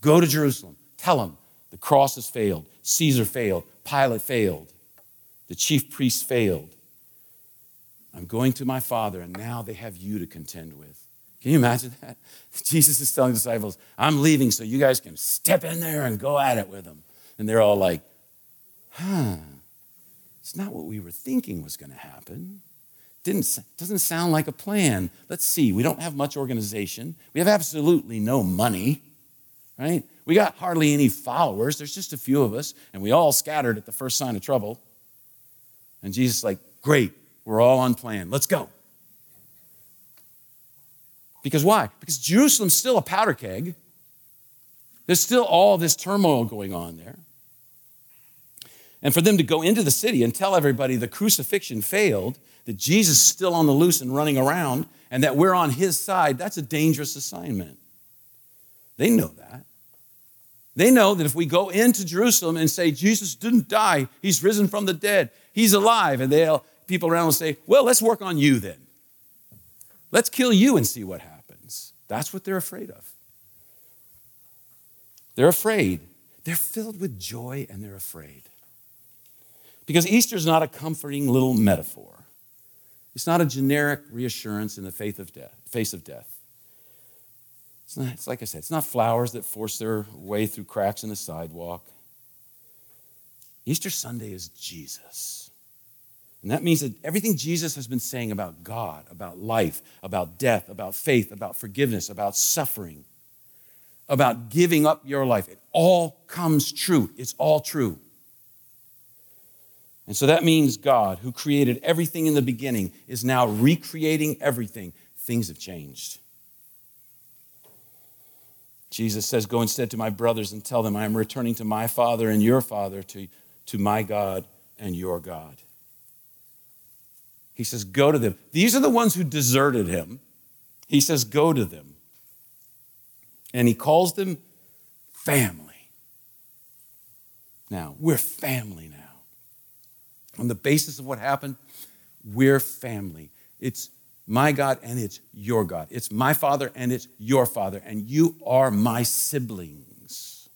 Go 0.01 0.21
to 0.21 0.27
Jerusalem. 0.27 0.77
Tell 0.97 1.19
them 1.19 1.37
the 1.71 1.77
cross 1.77 2.15
has 2.15 2.29
failed. 2.29 2.67
Caesar 2.83 3.25
failed. 3.25 3.65
Pilate 3.85 4.23
failed. 4.23 4.73
The 5.49 5.55
chief 5.55 5.91
priests 5.91 6.23
failed. 6.23 6.75
I'm 8.15 8.27
going 8.27 8.53
to 8.55 8.65
my 8.65 8.81
Father, 8.81 9.21
and 9.21 9.37
now 9.37 9.63
they 9.63 9.75
have 9.75 9.97
you 9.97 10.19
to 10.19 10.27
contend 10.27 10.79
with. 10.79 11.01
Can 11.41 11.53
you 11.53 11.59
imagine 11.59 11.95
that? 12.01 12.17
Jesus 12.65 13.01
is 13.01 13.15
telling 13.15 13.33
disciples, 13.33 13.79
I'm 13.97 14.21
leaving 14.21 14.51
so 14.51 14.65
you 14.65 14.79
guys 14.79 15.01
can 15.01 15.17
step 15.17 15.65
in 15.65 15.81
there 15.81 16.05
and 16.05 16.19
go 16.19 16.39
at 16.39 16.59
it 16.59 16.69
with 16.69 16.85
them. 16.85 17.03
And 17.39 17.49
they're 17.49 17.63
all 17.63 17.77
like, 17.77 18.03
huh, 18.91 19.37
it's 20.41 20.57
not 20.57 20.73
what 20.73 20.85
we 20.85 21.01
were 21.01 21.11
thinking 21.11 21.63
was 21.63 21.77
going 21.77 21.91
to 21.91 21.97
happen. 21.97 22.61
Didn't, 23.23 23.59
doesn't 23.79 23.99
sound 23.99 24.33
like 24.33 24.49
a 24.49 24.53
plan. 24.53 25.11
Let's 25.29 25.45
see, 25.45 25.73
we 25.73 25.83
don't 25.83 26.01
have 26.01 26.17
much 26.17 26.37
organization. 26.37 27.15
We 27.33 27.41
have 27.41 27.49
absolutely 27.49 28.19
no 28.19 28.43
money, 28.43 29.03
right? 29.79 30.03
We 30.25 30.35
got 30.35 30.57
hardly 30.57 30.93
any 30.93 31.09
followers. 31.09 31.79
There's 31.79 31.95
just 31.95 32.13
a 32.13 32.17
few 32.17 32.43
of 32.43 32.55
us, 32.55 32.75
and 32.93 33.03
we 33.03 33.13
all 33.13 33.33
scattered 33.33 33.79
at 33.79 33.87
the 33.87 33.93
first 33.93 34.17
sign 34.17 34.37
of 34.37 34.43
trouble. 34.43 34.81
And 36.03 36.13
Jesus 36.13 36.39
is 36.39 36.45
like, 36.45 36.59
great, 36.83 37.13
we're 37.45 37.61
all 37.61 37.79
on 37.79 37.95
plan. 37.95 38.31
Let's 38.31 38.47
go. 38.47 38.69
Because 41.43 41.65
why? 41.65 41.89
Because 42.01 42.19
Jerusalem's 42.19 42.75
still 42.75 42.99
a 42.99 43.03
powder 43.03 43.35
keg. 43.35 43.75
There's 45.07 45.21
still 45.21 45.45
all 45.45 45.79
this 45.79 45.97
turmoil 45.97 46.45
going 46.45 46.75
on 46.75 46.97
there. 46.97 47.17
And 49.03 49.15
for 49.15 49.23
them 49.23 49.39
to 49.39 49.43
go 49.43 49.63
into 49.63 49.83
the 49.83 49.91
city 49.91 50.23
and 50.23 50.35
tell 50.35 50.55
everybody 50.55 50.97
the 50.97 51.09
crucifixion 51.09 51.81
failed, 51.81 52.39
that 52.67 52.77
Jesus 52.77 53.17
is 53.17 53.23
still 53.23 53.55
on 53.55 53.67
the 53.67 53.73
loose 53.73 54.01
and 54.01 54.15
running 54.15 54.37
around, 54.37 54.87
and 55.11 55.25
that 55.25 55.37
we're 55.37 55.55
on 55.55 55.71
his 55.71 55.99
side, 55.99 56.39
that's 56.39 56.59
a 56.59 56.63
dangerous 56.63 57.17
assignment. 57.17 57.79
They 58.99 59.11
know 59.11 59.29
that. 59.39 59.65
They 60.77 60.91
know 60.91 61.15
that 61.15 61.27
if 61.27 61.35
we 61.35 61.47
go 61.47 61.71
into 61.71 62.05
Jerusalem 62.05 62.57
and 62.57 62.71
say, 62.71 62.91
Jesus 62.91 63.35
didn't 63.35 63.69
die, 63.69 64.09
he's 64.23 64.43
risen 64.43 64.69
from 64.69 64.87
the 64.87 64.95
dead, 64.95 65.31
he's 65.53 65.73
alive, 65.73 66.21
and 66.21 66.31
they'll 66.31 66.65
people 66.91 67.09
around 67.09 67.25
will 67.25 67.33
say, 67.33 67.57
Well, 67.67 67.85
let's 67.85 68.03
work 68.03 68.21
on 68.21 68.37
you 68.37 68.59
then. 68.59 68.77
Let's 70.11 70.29
kill 70.29 70.53
you 70.53 70.77
and 70.77 70.87
see 70.87 71.05
what 71.05 71.21
happens. 71.21 71.93
That's 72.09 72.35
what 72.35 72.45
they're 72.45 72.57
afraid 72.59 72.91
of. 72.91 73.11
They're 75.37 75.49
afraid. 75.49 76.01
They're 76.45 76.57
filled 76.57 77.01
with 77.01 77.19
joy 77.19 77.67
and 77.71 77.83
they're 77.83 77.95
afraid. 77.95 78.43
Because 79.87 80.07
Easter 80.07 80.37
is 80.37 80.45
not 80.45 80.63
a 80.63 80.69
comforting 80.69 81.29
little 81.29 81.55
metaphor. 81.55 82.25
It's 83.15 83.27
not 83.27 83.41
a 83.41 83.45
generic 83.45 84.01
reassurance 84.11 84.77
in 84.79 84.85
the 84.85 84.91
faith 84.91 85.19
of 85.19 85.33
death, 85.33 85.55
face 85.69 85.93
of 85.93 86.05
death. 86.05 86.37
It's, 87.85 87.97
not, 87.97 88.13
it's 88.13 88.27
like 88.27 88.43
I 88.43 88.45
said, 88.45 88.59
it's 88.59 88.71
not 88.71 88.85
flowers 88.85 89.33
that 89.33 89.45
force 89.45 89.79
their 89.79 90.07
way 90.15 90.47
through 90.47 90.65
cracks 90.65 91.03
in 91.03 91.09
the 91.09 91.17
sidewalk. 91.17 91.85
Easter 93.67 93.91
Sunday 93.91 94.33
is 94.33 94.49
Jesus. 94.49 95.50
And 96.43 96.51
that 96.51 96.63
means 96.63 96.81
that 96.81 96.95
everything 97.05 97.37
Jesus 97.37 97.75
has 97.75 97.87
been 97.87 98.01
saying 98.01 98.33
about 98.33 98.63
God, 98.65 99.05
about 99.11 99.39
life, 99.39 99.83
about 100.03 100.39
death, 100.39 100.69
about 100.69 100.95
faith, 100.95 101.33
about 101.33 101.55
forgiveness, 101.55 102.09
about 102.09 102.35
suffering, 102.35 103.05
about 104.09 104.49
giving 104.49 104.87
up 104.87 105.03
your 105.05 105.27
life, 105.27 105.49
it 105.49 105.59
all 105.73 106.19
comes 106.27 106.73
true. 106.73 107.11
It's 107.17 107.35
all 107.37 107.61
true. 107.61 107.99
And 110.07 110.17
so 110.17 110.27
that 110.27 110.43
means 110.43 110.77
God, 110.77 111.19
who 111.19 111.31
created 111.31 111.79
everything 111.83 112.27
in 112.27 112.35
the 112.35 112.43
beginning, 112.43 112.93
is 113.07 113.25
now 113.25 113.47
recreating 113.47 114.37
everything. 114.41 114.93
Things 115.19 115.49
have 115.49 115.59
changed. 115.59 116.19
Jesus 118.91 119.25
says, 119.25 119.47
Go 119.47 119.63
instead 119.63 119.91
to 119.93 119.97
my 119.97 120.11
brothers 120.11 120.51
and 120.51 120.65
tell 120.65 120.83
them, 120.83 120.97
I 120.97 121.05
am 121.05 121.17
returning 121.17 121.55
to 121.57 121.65
my 121.65 121.87
Father 121.87 122.29
and 122.29 122.43
your 122.43 122.61
Father, 122.61 123.05
to, 123.05 123.29
to 123.67 123.79
my 123.79 124.03
God 124.03 124.47
and 124.79 124.97
your 124.97 125.21
God. 125.21 125.57
He 127.61 127.65
says, 127.65 127.85
Go 127.85 128.11
to 128.11 128.19
them. 128.19 128.39
These 128.53 128.75
are 128.75 128.81
the 128.81 128.89
ones 128.89 129.15
who 129.15 129.23
deserted 129.23 129.87
him. 129.87 130.21
He 130.89 130.99
says, 130.99 131.25
Go 131.25 131.53
to 131.53 131.67
them. 131.67 131.97
And 133.53 133.69
he 133.69 133.75
calls 133.75 134.15
them 134.15 134.39
family. 135.13 135.91
Now, 137.69 137.97
we're 138.01 138.17
family 138.17 138.89
now. 138.89 139.21
On 140.39 140.49
the 140.49 140.55
basis 140.55 140.99
of 140.99 141.05
what 141.05 141.19
happened, 141.19 141.57
we're 142.25 142.61
family. 142.61 143.29
It's 143.61 143.91
my 144.27 144.53
God 144.53 144.79
and 144.83 144.99
it's 144.99 145.21
your 145.35 145.67
God. 145.67 145.89
It's 145.91 146.11
my 146.11 146.33
Father 146.33 146.73
and 146.75 146.91
it's 146.91 147.09
your 147.19 147.45
Father. 147.45 147.83
And 147.85 148.09
you 148.09 148.37
are 148.47 148.71
my 148.71 149.03
siblings. 149.03 150.49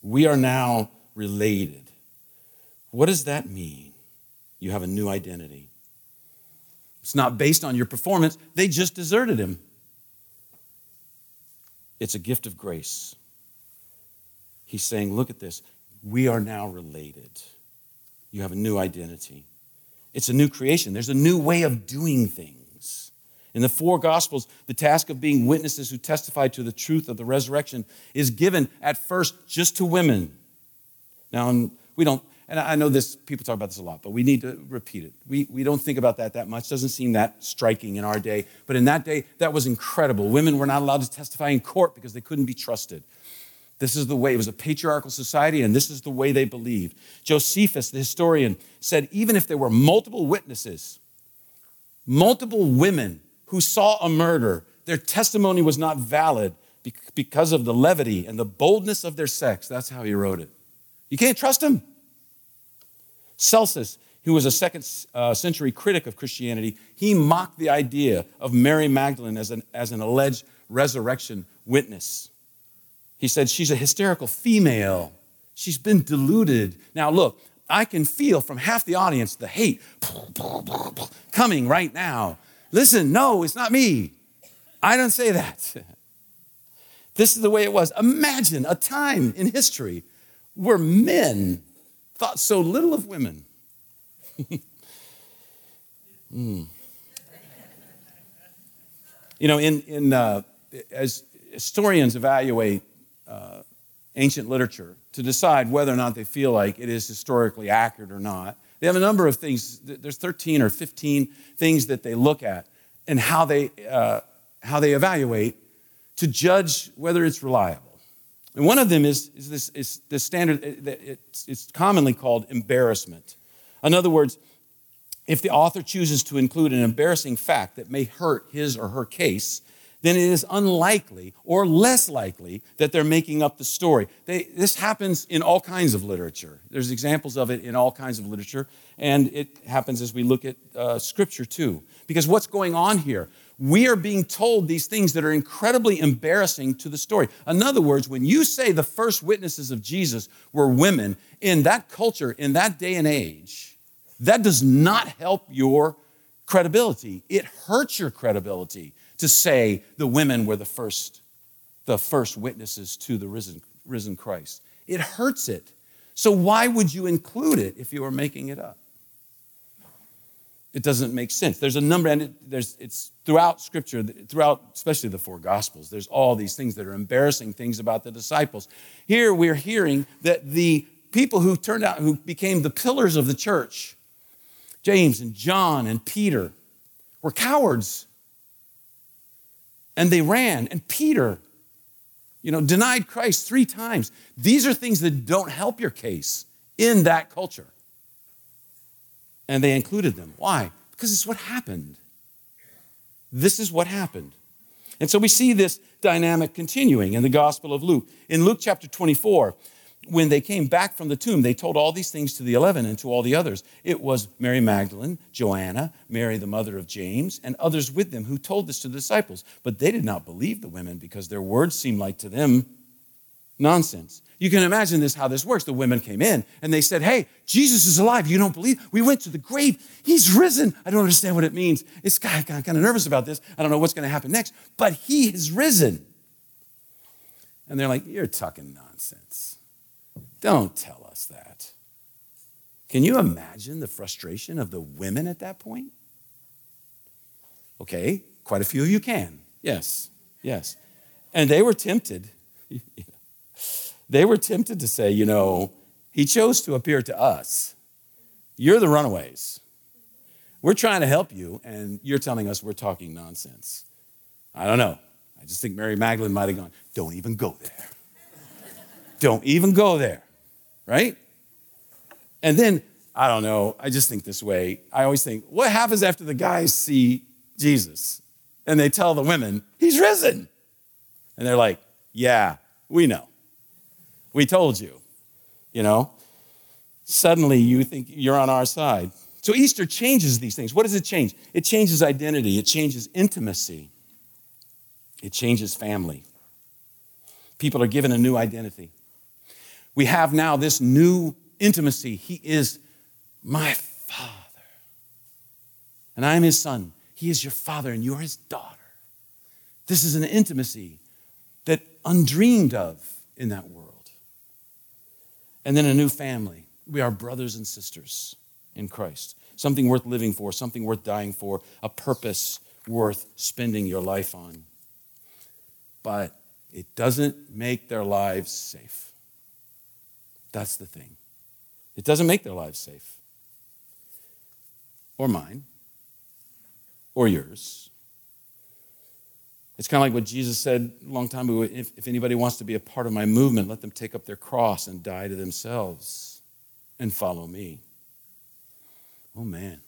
We 0.00 0.28
are 0.28 0.36
now 0.36 0.92
related. 1.16 1.90
What 2.92 3.06
does 3.06 3.24
that 3.24 3.50
mean? 3.50 3.94
You 4.60 4.70
have 4.70 4.84
a 4.84 4.86
new 4.86 5.08
identity. 5.08 5.67
It's 7.08 7.14
not 7.14 7.38
based 7.38 7.64
on 7.64 7.74
your 7.74 7.86
performance. 7.86 8.36
They 8.54 8.68
just 8.68 8.94
deserted 8.94 9.38
him. 9.38 9.58
It's 11.98 12.14
a 12.14 12.18
gift 12.18 12.46
of 12.46 12.58
grace. 12.58 13.16
He's 14.66 14.82
saying, 14.82 15.16
Look 15.16 15.30
at 15.30 15.40
this. 15.40 15.62
We 16.02 16.28
are 16.28 16.38
now 16.38 16.68
related. 16.68 17.30
You 18.30 18.42
have 18.42 18.52
a 18.52 18.56
new 18.56 18.76
identity. 18.76 19.46
It's 20.12 20.28
a 20.28 20.34
new 20.34 20.50
creation. 20.50 20.92
There's 20.92 21.08
a 21.08 21.14
new 21.14 21.38
way 21.38 21.62
of 21.62 21.86
doing 21.86 22.26
things. 22.28 23.10
In 23.54 23.62
the 23.62 23.70
four 23.70 23.98
Gospels, 23.98 24.46
the 24.66 24.74
task 24.74 25.08
of 25.08 25.18
being 25.18 25.46
witnesses 25.46 25.88
who 25.88 25.96
testify 25.96 26.48
to 26.48 26.62
the 26.62 26.72
truth 26.72 27.08
of 27.08 27.16
the 27.16 27.24
resurrection 27.24 27.86
is 28.12 28.28
given 28.28 28.68
at 28.82 28.98
first 28.98 29.48
just 29.48 29.78
to 29.78 29.86
women. 29.86 30.36
Now, 31.32 31.70
we 31.96 32.04
don't 32.04 32.22
and 32.48 32.58
I 32.58 32.76
know 32.76 32.88
this, 32.88 33.14
people 33.14 33.44
talk 33.44 33.54
about 33.54 33.68
this 33.68 33.78
a 33.78 33.82
lot, 33.82 34.00
but 34.02 34.10
we 34.10 34.22
need 34.22 34.40
to 34.40 34.58
repeat 34.68 35.04
it. 35.04 35.12
We, 35.28 35.46
we 35.50 35.64
don't 35.64 35.80
think 35.80 35.98
about 35.98 36.16
that 36.16 36.32
that 36.32 36.48
much. 36.48 36.70
Doesn't 36.70 36.88
seem 36.88 37.12
that 37.12 37.44
striking 37.44 37.96
in 37.96 38.04
our 38.04 38.18
day. 38.18 38.46
But 38.66 38.76
in 38.76 38.86
that 38.86 39.04
day, 39.04 39.26
that 39.36 39.52
was 39.52 39.66
incredible. 39.66 40.30
Women 40.30 40.56
were 40.56 40.64
not 40.64 40.80
allowed 40.80 41.02
to 41.02 41.10
testify 41.10 41.50
in 41.50 41.60
court 41.60 41.94
because 41.94 42.14
they 42.14 42.22
couldn't 42.22 42.46
be 42.46 42.54
trusted. 42.54 43.02
This 43.80 43.96
is 43.96 44.06
the 44.06 44.16
way. 44.16 44.32
It 44.32 44.38
was 44.38 44.48
a 44.48 44.52
patriarchal 44.52 45.10
society, 45.10 45.60
and 45.60 45.76
this 45.76 45.90
is 45.90 46.00
the 46.00 46.10
way 46.10 46.32
they 46.32 46.46
believed. 46.46 46.96
Josephus, 47.22 47.90
the 47.90 47.98
historian, 47.98 48.56
said 48.80 49.08
even 49.12 49.36
if 49.36 49.46
there 49.46 49.58
were 49.58 49.70
multiple 49.70 50.26
witnesses, 50.26 50.98
multiple 52.06 52.64
women 52.64 53.20
who 53.46 53.60
saw 53.60 53.98
a 53.98 54.08
murder, 54.08 54.64
their 54.86 54.96
testimony 54.96 55.60
was 55.60 55.76
not 55.76 55.98
valid 55.98 56.54
because 57.14 57.52
of 57.52 57.66
the 57.66 57.74
levity 57.74 58.26
and 58.26 58.38
the 58.38 58.44
boldness 58.46 59.04
of 59.04 59.16
their 59.16 59.26
sex. 59.26 59.68
That's 59.68 59.90
how 59.90 60.02
he 60.02 60.14
wrote 60.14 60.40
it. 60.40 60.48
You 61.10 61.18
can't 61.18 61.36
trust 61.36 61.60
them. 61.60 61.82
Celsus, 63.38 63.96
who 64.24 64.34
was 64.34 64.44
a 64.44 64.50
second 64.50 64.86
uh, 65.14 65.32
century 65.32 65.72
critic 65.72 66.06
of 66.06 66.16
Christianity, 66.16 66.76
he 66.94 67.14
mocked 67.14 67.58
the 67.58 67.70
idea 67.70 68.26
of 68.38 68.52
Mary 68.52 68.88
Magdalene 68.88 69.38
as 69.38 69.50
an, 69.50 69.62
as 69.72 69.92
an 69.92 70.02
alleged 70.02 70.44
resurrection 70.68 71.46
witness. 71.64 72.28
He 73.16 73.28
said, 73.28 73.48
She's 73.48 73.70
a 73.70 73.76
hysterical 73.76 74.26
female. 74.26 75.12
She's 75.54 75.78
been 75.78 76.02
deluded. 76.02 76.76
Now, 76.94 77.10
look, 77.10 77.40
I 77.70 77.84
can 77.84 78.04
feel 78.04 78.40
from 78.40 78.58
half 78.58 78.84
the 78.84 78.96
audience 78.96 79.34
the 79.34 79.48
hate 79.48 79.80
coming 81.32 81.68
right 81.68 81.92
now. 81.94 82.38
Listen, 82.70 83.12
no, 83.12 83.42
it's 83.44 83.56
not 83.56 83.72
me. 83.72 84.12
I 84.82 84.96
don't 84.96 85.10
say 85.10 85.30
that. 85.32 85.74
This 87.14 87.34
is 87.34 87.42
the 87.42 87.50
way 87.50 87.64
it 87.64 87.72
was. 87.72 87.92
Imagine 87.98 88.64
a 88.64 88.76
time 88.76 89.34
in 89.36 89.50
history 89.50 90.04
where 90.54 90.78
men 90.78 91.64
thought 92.18 92.40
so 92.40 92.60
little 92.60 92.92
of 92.92 93.06
women. 93.06 93.44
mm. 96.34 96.66
You 99.38 99.48
know, 99.48 99.58
in, 99.58 99.80
in, 99.82 100.12
uh, 100.12 100.42
as 100.90 101.22
historians 101.52 102.16
evaluate 102.16 102.82
uh, 103.28 103.62
ancient 104.16 104.48
literature 104.48 104.96
to 105.12 105.22
decide 105.22 105.70
whether 105.70 105.92
or 105.92 105.96
not 105.96 106.16
they 106.16 106.24
feel 106.24 106.50
like 106.50 106.80
it 106.80 106.88
is 106.88 107.06
historically 107.06 107.70
accurate 107.70 108.10
or 108.10 108.18
not, 108.18 108.58
they 108.80 108.88
have 108.88 108.96
a 108.96 109.00
number 109.00 109.28
of 109.28 109.36
things. 109.36 109.78
There's 109.78 110.16
13 110.16 110.60
or 110.60 110.70
15 110.70 111.26
things 111.56 111.86
that 111.86 112.02
they 112.02 112.16
look 112.16 112.42
at 112.42 112.66
and 113.06 113.18
how 113.18 113.44
they, 113.44 113.70
uh, 113.88 114.20
how 114.60 114.80
they 114.80 114.92
evaluate 114.92 115.56
to 116.16 116.26
judge 116.26 116.90
whether 116.96 117.24
it's 117.24 117.44
reliable. 117.44 117.87
And 118.58 118.66
one 118.66 118.78
of 118.78 118.88
them 118.88 119.04
is, 119.04 119.30
is 119.36 119.48
this, 119.48 119.68
is 119.68 120.00
this 120.08 120.24
standard, 120.24 120.64
it's, 120.64 121.46
it's 121.46 121.70
commonly 121.70 122.12
called 122.12 122.44
embarrassment. 122.48 123.36
In 123.84 123.94
other 123.94 124.10
words, 124.10 124.36
if 125.28 125.40
the 125.40 125.50
author 125.50 125.80
chooses 125.80 126.24
to 126.24 126.38
include 126.38 126.72
an 126.72 126.82
embarrassing 126.82 127.36
fact 127.36 127.76
that 127.76 127.88
may 127.88 128.02
hurt 128.02 128.46
his 128.50 128.76
or 128.76 128.88
her 128.88 129.04
case, 129.04 129.62
then 130.02 130.16
it 130.16 130.22
is 130.22 130.44
unlikely 130.50 131.34
or 131.44 131.68
less 131.68 132.08
likely 132.08 132.64
that 132.78 132.90
they're 132.90 133.04
making 133.04 133.44
up 133.44 133.58
the 133.58 133.64
story. 133.64 134.08
They, 134.26 134.48
this 134.56 134.74
happens 134.74 135.24
in 135.26 135.40
all 135.40 135.60
kinds 135.60 135.94
of 135.94 136.02
literature. 136.02 136.58
There's 136.68 136.90
examples 136.90 137.36
of 137.36 137.50
it 137.50 137.62
in 137.62 137.76
all 137.76 137.92
kinds 137.92 138.18
of 138.18 138.26
literature, 138.26 138.66
and 138.98 139.30
it 139.32 139.56
happens 139.68 140.02
as 140.02 140.12
we 140.12 140.24
look 140.24 140.44
at 140.44 140.56
uh, 140.74 140.98
Scripture 140.98 141.44
too. 141.44 141.84
Because 142.08 142.26
what's 142.26 142.48
going 142.48 142.74
on 142.74 142.98
here? 142.98 143.28
We 143.58 143.88
are 143.88 143.96
being 143.96 144.24
told 144.24 144.68
these 144.68 144.86
things 144.86 145.12
that 145.14 145.24
are 145.24 145.32
incredibly 145.32 145.98
embarrassing 145.98 146.76
to 146.76 146.88
the 146.88 146.98
story. 146.98 147.28
In 147.46 147.62
other 147.62 147.80
words, 147.80 148.08
when 148.08 148.24
you 148.24 148.44
say 148.44 148.70
the 148.70 148.84
first 148.84 149.22
witnesses 149.22 149.70
of 149.70 149.82
Jesus 149.82 150.28
were 150.52 150.68
women 150.68 151.16
in 151.40 151.64
that 151.64 151.88
culture, 151.88 152.32
in 152.32 152.52
that 152.52 152.78
day 152.78 152.94
and 152.94 153.06
age, 153.06 153.76
that 154.20 154.42
does 154.42 154.62
not 154.62 155.08
help 155.08 155.46
your 155.50 155.96
credibility. 156.46 157.24
It 157.28 157.44
hurts 157.44 157.98
your 157.98 158.10
credibility 158.10 158.94
to 159.18 159.28
say 159.28 159.84
the 159.96 160.06
women 160.06 160.46
were 160.46 160.56
the 160.56 160.64
first, 160.64 161.20
the 161.84 161.98
first 161.98 162.36
witnesses 162.36 162.96
to 162.98 163.18
the 163.18 163.26
risen, 163.26 163.60
risen 163.84 164.16
Christ. 164.16 164.62
It 164.86 165.00
hurts 165.00 165.48
it. 165.48 165.72
So 166.14 166.30
why 166.30 166.68
would 166.68 166.94
you 166.94 167.06
include 167.06 167.58
it 167.58 167.74
if 167.76 167.92
you 167.92 168.02
were 168.02 168.10
making 168.10 168.48
it 168.48 168.58
up? 168.58 168.78
It 170.74 170.82
doesn't 170.82 171.14
make 171.14 171.30
sense. 171.30 171.58
There's 171.58 171.76
a 171.76 171.80
number, 171.80 172.08
and 172.08 172.22
it, 172.22 172.50
there's, 172.50 172.76
it's 172.78 173.10
throughout 173.24 173.60
Scripture, 173.60 174.02
throughout 174.02 174.62
especially 174.74 175.08
the 175.08 175.18
four 175.18 175.38
Gospels, 175.38 175.88
there's 175.88 176.06
all 176.06 176.36
these 176.36 176.56
things 176.56 176.74
that 176.74 176.86
are 176.86 176.94
embarrassing 176.94 177.54
things 177.54 177.78
about 177.78 178.04
the 178.04 178.10
disciples. 178.10 178.68
Here 179.06 179.32
we're 179.32 179.54
hearing 179.54 180.06
that 180.22 180.50
the 180.50 180.86
people 181.10 181.40
who 181.40 181.56
turned 181.56 181.84
out, 181.84 181.98
who 181.98 182.16
became 182.16 182.62
the 182.62 182.70
pillars 182.70 183.16
of 183.16 183.26
the 183.26 183.34
church, 183.34 183.96
James 184.82 185.20
and 185.20 185.34
John 185.34 185.86
and 185.86 186.04
Peter, 186.04 186.52
were 187.22 187.32
cowards. 187.32 188.06
And 189.96 190.10
they 190.10 190.20
ran. 190.20 190.68
And 190.68 190.86
Peter, 190.86 191.38
you 192.42 192.52
know, 192.52 192.60
denied 192.60 193.08
Christ 193.08 193.48
three 193.48 193.64
times. 193.64 194.12
These 194.36 194.66
are 194.66 194.74
things 194.74 195.00
that 195.00 195.26
don't 195.26 195.50
help 195.50 195.80
your 195.80 195.90
case 195.90 196.46
in 196.76 197.02
that 197.04 197.30
culture 197.30 197.66
and 199.48 199.64
they 199.64 199.74
included 199.74 200.16
them. 200.16 200.34
Why? 200.36 200.70
Because 200.90 201.12
it's 201.12 201.26
what 201.26 201.38
happened. 201.38 201.96
This 203.32 203.58
is 203.58 203.72
what 203.72 203.86
happened. 203.86 204.32
And 205.00 205.10
so 205.10 205.18
we 205.18 205.28
see 205.28 205.52
this 205.52 205.78
dynamic 206.00 206.54
continuing 206.54 207.14
in 207.14 207.22
the 207.22 207.28
Gospel 207.28 207.72
of 207.72 207.82
Luke. 207.82 208.08
In 208.28 208.44
Luke 208.44 208.58
chapter 208.60 208.88
24, 208.88 209.54
when 210.08 210.28
they 210.28 210.40
came 210.40 210.66
back 210.66 210.96
from 210.96 211.08
the 211.08 211.16
tomb, 211.16 211.42
they 211.42 211.54
told 211.54 211.76
all 211.76 211.92
these 211.92 212.10
things 212.10 212.34
to 212.34 212.42
the 212.42 212.54
eleven 212.54 212.86
and 212.86 212.98
to 212.98 213.08
all 213.08 213.22
the 213.22 213.34
others. 213.34 213.62
It 213.84 214.00
was 214.00 214.28
Mary 214.38 214.60
Magdalene, 214.60 215.18
Joanna, 215.32 215.92
Mary, 216.08 216.38
the 216.38 216.46
mother 216.46 216.78
of 216.78 216.86
James, 216.86 217.40
and 217.44 217.54
others 217.56 217.90
with 217.90 218.10
them 218.10 218.24
who 218.24 218.38
told 218.38 218.66
this 218.66 218.80
to 218.80 218.88
the 218.88 218.94
disciples. 218.94 219.44
But 219.62 219.78
they 219.78 219.90
did 219.90 220.04
not 220.04 220.24
believe 220.24 220.60
the 220.60 220.68
women 220.68 220.98
because 220.98 221.28
their 221.28 221.42
words 221.42 221.78
seemed 221.78 221.98
like 221.98 222.18
to 222.18 222.28
them 222.28 222.66
nonsense. 223.58 224.22
You 224.38 224.50
can 224.50 224.62
imagine 224.62 225.00
this 225.00 225.14
how 225.14 225.26
this 225.26 225.44
works. 225.44 225.64
The 225.64 225.72
women 225.72 225.98
came 225.98 226.22
in 226.22 226.44
and 226.62 226.72
they 226.72 226.80
said, 226.80 227.02
Hey, 227.02 227.26
Jesus 227.44 227.86
is 227.86 227.98
alive. 227.98 228.28
You 228.28 228.38
don't 228.38 228.54
believe? 228.54 228.80
We 228.92 229.02
went 229.02 229.20
to 229.22 229.30
the 229.30 229.38
grave. 229.38 229.78
He's 230.04 230.32
risen. 230.32 230.74
I 230.86 230.90
don't 230.90 231.00
understand 231.00 231.34
what 231.34 231.44
it 231.44 231.52
means. 231.52 231.84
It's 232.04 232.18
kind 232.18 232.38
of, 232.38 232.46
kind 232.46 232.78
of 232.78 232.82
nervous 232.82 233.06
about 233.06 233.26
this. 233.26 233.40
I 233.56 233.62
don't 233.62 233.70
know 233.70 233.78
what's 233.78 233.94
going 233.94 234.04
to 234.04 234.08
happen 234.08 234.30
next, 234.30 234.54
but 234.76 234.92
he 234.92 235.28
is 235.28 235.50
risen. 235.50 236.06
And 237.68 237.78
they're 237.78 237.88
like, 237.88 238.06
You're 238.06 238.28
talking 238.28 238.74
nonsense. 238.74 239.56
Don't 240.40 240.76
tell 240.76 241.06
us 241.10 241.26
that. 241.26 241.72
Can 242.88 243.02
you 243.02 243.18
imagine 243.18 243.80
the 243.80 243.88
frustration 243.88 244.58
of 244.58 244.70
the 244.70 244.80
women 244.80 245.26
at 245.26 245.40
that 245.40 245.58
point? 245.58 245.92
Okay, 247.80 248.22
quite 248.44 248.62
a 248.62 248.64
few 248.64 248.82
of 248.82 248.88
you 248.88 249.00
can. 249.00 249.40
Yes, 249.62 250.10
yes. 250.42 250.76
And 251.34 251.50
they 251.50 251.60
were 251.60 251.74
tempted. 251.74 252.30
They 254.08 254.24
were 254.24 254.36
tempted 254.36 254.80
to 254.80 254.88
say, 254.88 255.10
you 255.10 255.26
know, 255.26 255.72
he 256.10 256.24
chose 256.24 256.60
to 256.62 256.74
appear 256.74 257.02
to 257.02 257.18
us. 257.18 257.74
You're 258.56 258.80
the 258.80 258.88
runaways. 258.88 259.60
We're 260.62 260.74
trying 260.74 261.02
to 261.02 261.06
help 261.06 261.32
you, 261.32 261.60
and 261.62 262.00
you're 262.02 262.18
telling 262.18 262.48
us 262.48 262.62
we're 262.62 262.72
talking 262.72 263.14
nonsense. 263.14 263.84
I 264.54 264.66
don't 264.66 264.78
know. 264.78 264.98
I 265.40 265.44
just 265.44 265.62
think 265.62 265.76
Mary 265.76 265.94
Magdalene 265.94 266.32
might 266.32 266.48
have 266.48 266.56
gone, 266.56 266.72
don't 266.94 267.14
even 267.14 267.36
go 267.36 267.56
there. 267.60 267.88
don't 269.20 269.44
even 269.44 269.72
go 269.72 269.98
there, 269.98 270.24
right? 270.86 271.16
And 272.42 272.58
then, 272.58 272.82
I 273.14 273.28
don't 273.28 273.42
know, 273.42 273.76
I 273.78 273.90
just 273.90 274.08
think 274.08 274.24
this 274.24 274.42
way. 274.42 274.80
I 274.92 275.04
always 275.04 275.22
think, 275.22 275.44
what 275.48 275.70
happens 275.70 276.02
after 276.02 276.24
the 276.24 276.34
guys 276.34 276.74
see 276.74 277.24
Jesus 277.56 278.20
and 278.66 278.80
they 278.80 278.90
tell 278.90 279.14
the 279.14 279.22
women, 279.22 279.62
he's 279.78 280.00
risen? 280.00 280.48
And 281.36 281.46
they're 281.46 281.56
like, 281.56 281.80
yeah, 282.12 282.56
we 282.88 283.06
know. 283.06 283.27
We 284.32 284.46
told 284.46 284.80
you, 284.80 285.00
you 285.72 285.82
know. 285.82 286.10
Suddenly 287.04 287.58
you 287.58 287.84
think 287.84 288.08
you're 288.10 288.38
on 288.38 288.50
our 288.50 288.66
side. 288.66 289.12
So 289.40 289.54
Easter 289.54 289.86
changes 289.86 290.40
these 290.40 290.54
things. 290.54 290.74
What 290.74 290.82
does 290.82 290.94
it 290.94 291.04
change? 291.04 291.34
It 291.54 291.64
changes 291.64 292.02
identity, 292.02 292.58
it 292.58 292.64
changes 292.64 293.08
intimacy, 293.14 293.88
it 295.22 295.32
changes 295.32 295.74
family. 295.74 296.24
People 297.58 297.82
are 297.82 297.86
given 297.86 298.12
a 298.12 298.18
new 298.18 298.36
identity. 298.36 298.90
We 299.94 300.04
have 300.04 300.32
now 300.32 300.56
this 300.56 300.80
new 300.80 301.34
intimacy. 301.58 302.14
He 302.14 302.40
is 302.44 302.78
my 303.42 303.74
father, 303.74 304.32
and 306.14 306.24
I 306.24 306.34
am 306.34 306.42
his 306.42 306.60
son. 306.60 306.92
He 307.14 307.30
is 307.30 307.42
your 307.42 307.50
father, 307.50 307.90
and 307.90 308.04
you're 308.04 308.18
his 308.18 308.36
daughter. 308.36 308.76
This 309.86 310.04
is 310.04 310.14
an 310.14 310.24
intimacy 310.24 310.98
that 311.64 311.80
undreamed 312.04 312.74
of 312.74 313.02
in 313.36 313.48
that 313.48 313.68
world 313.70 313.87
and 315.68 315.76
then 315.76 315.84
a 315.84 315.92
new 315.92 316.08
family. 316.08 316.64
We 316.86 317.02
are 317.02 317.10
brothers 317.10 317.56
and 317.56 317.66
sisters 317.66 318.34
in 318.74 318.88
Christ. 318.88 319.36
Something 319.54 319.86
worth 319.86 320.06
living 320.06 320.32
for, 320.32 320.50
something 320.50 320.82
worth 320.82 321.04
dying 321.04 321.34
for, 321.34 321.60
a 321.82 321.90
purpose 321.90 322.58
worth 322.86 323.26
spending 323.36 323.86
your 323.86 324.00
life 324.00 324.34
on. 324.34 324.64
But 326.02 326.34
it 326.72 326.86
doesn't 326.94 327.54
make 327.54 327.90
their 327.90 328.02
lives 328.02 328.50
safe. 328.50 329.12
That's 330.52 330.76
the 330.76 330.86
thing. 330.86 331.16
It 331.96 332.04
doesn't 332.06 332.26
make 332.26 332.44
their 332.44 332.54
lives 332.54 332.78
safe. 332.78 333.16
Or 335.18 335.28
mine. 335.28 335.64
Or 337.14 337.28
yours. 337.28 337.87
It's 339.78 339.86
kind 339.86 340.02
of 340.02 340.06
like 340.06 340.14
what 340.14 340.24
Jesus 340.24 340.58
said 340.58 340.90
a 341.06 341.10
long 341.10 341.28
time 341.28 341.48
ago 341.48 341.62
if, 341.62 341.96
if 341.96 342.08
anybody 342.08 342.34
wants 342.34 342.56
to 342.56 342.64
be 342.64 342.74
a 342.74 342.80
part 342.80 343.06
of 343.06 343.12
my 343.12 343.24
movement, 343.24 343.68
let 343.68 343.80
them 343.80 343.92
take 343.92 344.14
up 344.14 344.24
their 344.24 344.36
cross 344.36 344.88
and 344.88 345.02
die 345.02 345.28
to 345.28 345.36
themselves 345.36 346.40
and 346.98 347.12
follow 347.12 347.46
me. 347.46 347.78
Oh, 349.36 349.44
man. 349.44 349.80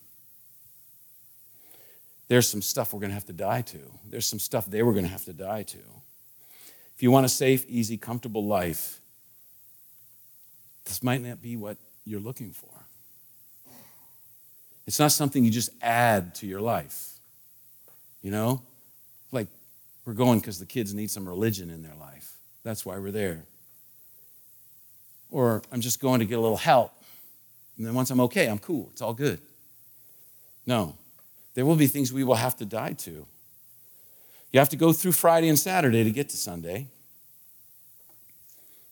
There's 2.29 2.49
some 2.49 2.63
stuff 2.63 2.93
we're 2.93 3.01
going 3.01 3.11
to 3.11 3.15
have 3.15 3.27
to 3.27 3.33
die 3.33 3.63
to. 3.63 3.81
There's 4.09 4.27
some 4.27 4.39
stuff 4.39 4.67
they 4.67 4.85
were 4.85 4.93
going 4.93 5.05
to 5.05 5.11
have 5.11 5.25
to 5.25 5.33
die 5.33 5.65
to. 5.65 5.79
If 6.95 7.03
you 7.03 7.11
want 7.11 7.27
a 7.27 7.29
safe, 7.29 7.67
easy, 7.69 7.97
comfortable 7.97 8.47
life, 8.47 9.01
this 10.85 11.03
might 11.03 11.23
not 11.23 11.43
be 11.43 11.57
what 11.57 11.79
you're 12.05 12.21
looking 12.21 12.53
for. 12.53 12.71
It's 14.87 15.01
not 15.01 15.11
something 15.11 15.45
you 15.45 15.51
just 15.51 15.71
add 15.83 16.37
to 16.37 16.47
your 16.47 16.61
life. 16.61 17.15
You 18.23 18.31
know? 18.31 18.63
We're 20.05 20.15
going 20.15 20.41
because 20.41 20.59
the 20.59 20.67
kids 20.67 20.95
need 20.95 21.11
some 21.11 21.29
religion 21.29 21.71
in 21.71 21.83
their 21.83 21.95
life. 21.95 22.33
That's 22.63 22.85
why 22.85 22.99
we're 22.99 23.11
there. 23.11 23.45
Or 25.31 25.63
I'm 25.71 25.81
just 25.81 26.01
going 26.01 26.21
to 26.21 26.27
get 26.27 26.39
a 26.39 26.41
little 26.41 26.57
help. 26.57 26.93
And 27.77 27.87
then 27.87 27.95
once 27.95 28.11
I'm 28.11 28.21
okay, 28.21 28.47
I'm 28.47 28.59
cool. 28.59 28.89
It's 28.93 29.03
all 29.03 29.15
good. 29.15 29.41
No. 30.67 30.97
There 31.55 31.65
will 31.65 31.77
be 31.77 31.87
things 31.87 32.13
we 32.13 32.25
will 32.25 32.35
have 32.35 32.57
to 32.59 32.65
die 32.65 32.93
to. 32.95 33.27
You 34.53 34.59
have 34.59 34.69
to 34.71 34.77
go 34.77 34.93
through 34.93 35.13
Friday 35.13 35.49
and 35.49 35.59
Saturday 35.59 36.05
to 36.05 36.11
get 36.11 36.29
to 36.31 36.37
Sunday. 36.37 36.89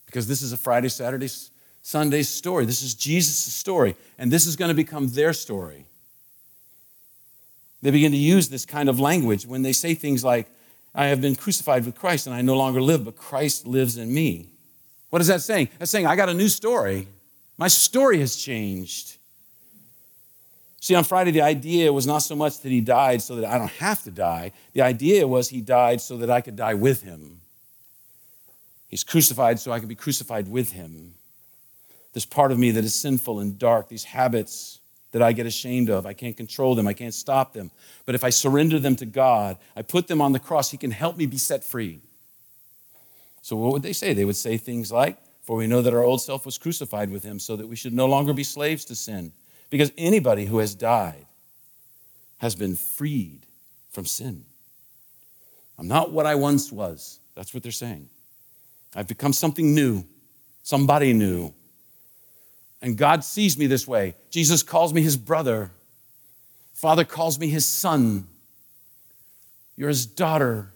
Because 0.06 0.26
this 0.26 0.40
is 0.40 0.52
a 0.52 0.56
Friday, 0.56 0.88
Saturday, 0.88 1.28
Sunday 1.82 2.22
story. 2.22 2.64
This 2.64 2.82
is 2.82 2.94
Jesus' 2.94 3.52
story. 3.52 3.96
And 4.18 4.30
this 4.30 4.46
is 4.46 4.56
going 4.56 4.68
to 4.70 4.74
become 4.74 5.08
their 5.08 5.32
story. 5.32 5.86
They 7.82 7.90
begin 7.90 8.12
to 8.12 8.18
use 8.18 8.48
this 8.48 8.64
kind 8.64 8.88
of 8.88 8.98
language 8.98 9.46
when 9.46 9.62
they 9.62 9.72
say 9.72 9.94
things 9.94 10.24
like, 10.24 10.48
I 10.98 11.06
have 11.06 11.20
been 11.20 11.36
crucified 11.36 11.86
with 11.86 11.94
Christ 11.94 12.26
and 12.26 12.34
I 12.34 12.42
no 12.42 12.56
longer 12.56 12.82
live, 12.82 13.04
but 13.04 13.16
Christ 13.16 13.68
lives 13.68 13.98
in 13.98 14.12
me. 14.12 14.48
What 15.10 15.22
is 15.22 15.28
that 15.28 15.42
saying? 15.42 15.68
That's 15.78 15.92
saying, 15.92 16.08
I 16.08 16.16
got 16.16 16.28
a 16.28 16.34
new 16.34 16.48
story. 16.48 17.06
My 17.56 17.68
story 17.68 18.18
has 18.18 18.34
changed. 18.34 19.16
See, 20.80 20.96
on 20.96 21.04
Friday, 21.04 21.30
the 21.30 21.42
idea 21.42 21.92
was 21.92 22.04
not 22.04 22.18
so 22.18 22.34
much 22.34 22.58
that 22.62 22.70
he 22.70 22.80
died 22.80 23.22
so 23.22 23.36
that 23.36 23.48
I 23.48 23.58
don't 23.58 23.70
have 23.70 24.02
to 24.02 24.10
die. 24.10 24.50
The 24.72 24.82
idea 24.82 25.24
was 25.28 25.48
he 25.48 25.60
died 25.60 26.00
so 26.00 26.16
that 26.16 26.30
I 26.30 26.40
could 26.40 26.56
die 26.56 26.74
with 26.74 27.04
him. 27.04 27.42
He's 28.88 29.04
crucified 29.04 29.60
so 29.60 29.70
I 29.70 29.78
can 29.78 29.86
be 29.88 29.94
crucified 29.94 30.48
with 30.48 30.72
him. 30.72 31.14
This 32.12 32.26
part 32.26 32.50
of 32.50 32.58
me 32.58 32.72
that 32.72 32.82
is 32.82 32.96
sinful 32.96 33.38
and 33.38 33.56
dark, 33.56 33.88
these 33.88 34.02
habits 34.02 34.77
that 35.12 35.22
I 35.22 35.32
get 35.32 35.46
ashamed 35.46 35.88
of, 35.88 36.06
I 36.06 36.12
can't 36.12 36.36
control 36.36 36.74
them, 36.74 36.86
I 36.86 36.92
can't 36.92 37.14
stop 37.14 37.52
them. 37.52 37.70
But 38.04 38.14
if 38.14 38.24
I 38.24 38.30
surrender 38.30 38.78
them 38.78 38.96
to 38.96 39.06
God, 39.06 39.56
I 39.74 39.82
put 39.82 40.06
them 40.06 40.20
on 40.20 40.32
the 40.32 40.38
cross, 40.38 40.70
he 40.70 40.76
can 40.76 40.90
help 40.90 41.16
me 41.16 41.26
be 41.26 41.38
set 41.38 41.64
free. 41.64 42.00
So, 43.42 43.56
what 43.56 43.72
would 43.72 43.82
they 43.82 43.94
say? 43.94 44.12
They 44.12 44.24
would 44.24 44.36
say 44.36 44.58
things 44.58 44.92
like, 44.92 45.16
For 45.42 45.56
we 45.56 45.66
know 45.66 45.80
that 45.80 45.94
our 45.94 46.02
old 46.02 46.20
self 46.20 46.44
was 46.44 46.58
crucified 46.58 47.10
with 47.10 47.22
him 47.22 47.38
so 47.38 47.56
that 47.56 47.66
we 47.66 47.76
should 47.76 47.94
no 47.94 48.06
longer 48.06 48.34
be 48.34 48.44
slaves 48.44 48.84
to 48.86 48.94
sin. 48.94 49.32
Because 49.70 49.92
anybody 49.96 50.44
who 50.44 50.58
has 50.58 50.74
died 50.74 51.26
has 52.38 52.54
been 52.54 52.76
freed 52.76 53.40
from 53.90 54.04
sin. 54.04 54.44
I'm 55.78 55.88
not 55.88 56.12
what 56.12 56.26
I 56.26 56.34
once 56.34 56.72
was. 56.72 57.20
That's 57.34 57.54
what 57.54 57.62
they're 57.62 57.72
saying. 57.72 58.08
I've 58.94 59.08
become 59.08 59.32
something 59.32 59.74
new, 59.74 60.04
somebody 60.62 61.12
new. 61.12 61.52
And 62.80 62.96
God 62.96 63.24
sees 63.24 63.58
me 63.58 63.66
this 63.66 63.86
way. 63.86 64.14
Jesus 64.30 64.62
calls 64.62 64.92
me 64.94 65.02
his 65.02 65.16
brother. 65.16 65.72
Father 66.72 67.04
calls 67.04 67.38
me 67.38 67.48
his 67.48 67.66
son. 67.66 68.28
You're 69.76 69.88
his 69.88 70.06
daughter. 70.06 70.70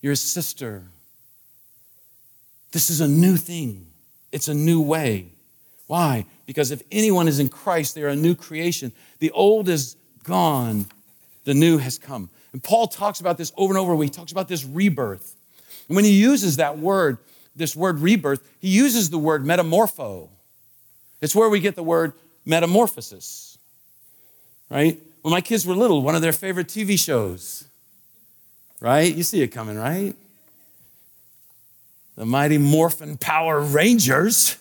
You're 0.00 0.12
his 0.12 0.20
sister. 0.20 0.84
This 2.72 2.90
is 2.90 3.00
a 3.00 3.08
new 3.08 3.36
thing, 3.36 3.86
it's 4.32 4.48
a 4.48 4.54
new 4.54 4.80
way. 4.80 5.28
Why? 5.86 6.26
Because 6.44 6.70
if 6.70 6.82
anyone 6.92 7.28
is 7.28 7.38
in 7.38 7.48
Christ, 7.48 7.94
they 7.94 8.02
are 8.02 8.08
a 8.08 8.16
new 8.16 8.34
creation. 8.34 8.92
The 9.20 9.30
old 9.30 9.70
is 9.70 9.96
gone, 10.22 10.84
the 11.44 11.54
new 11.54 11.78
has 11.78 11.98
come. 11.98 12.28
And 12.52 12.62
Paul 12.62 12.88
talks 12.88 13.20
about 13.20 13.38
this 13.38 13.52
over 13.56 13.72
and 13.72 13.78
over. 13.78 14.00
He 14.02 14.10
talks 14.10 14.32
about 14.32 14.48
this 14.48 14.64
rebirth. 14.64 15.34
And 15.88 15.96
when 15.96 16.04
he 16.04 16.12
uses 16.12 16.56
that 16.56 16.78
word, 16.78 17.18
this 17.56 17.74
word 17.74 18.00
rebirth, 18.00 18.46
he 18.60 18.68
uses 18.68 19.08
the 19.08 19.18
word 19.18 19.44
metamorpho. 19.44 20.28
It's 21.20 21.34
where 21.34 21.48
we 21.48 21.60
get 21.60 21.74
the 21.74 21.82
word 21.82 22.12
metamorphosis, 22.44 23.58
right? 24.70 25.00
When 25.22 25.32
my 25.32 25.40
kids 25.40 25.66
were 25.66 25.74
little, 25.74 26.02
one 26.02 26.14
of 26.14 26.22
their 26.22 26.32
favorite 26.32 26.68
TV 26.68 26.98
shows, 26.98 27.64
right? 28.80 29.14
You 29.14 29.22
see 29.22 29.42
it 29.42 29.48
coming, 29.48 29.76
right? 29.76 30.14
The 32.16 32.24
Mighty 32.24 32.58
Morphin 32.58 33.16
Power 33.16 33.60
Rangers 33.60 34.58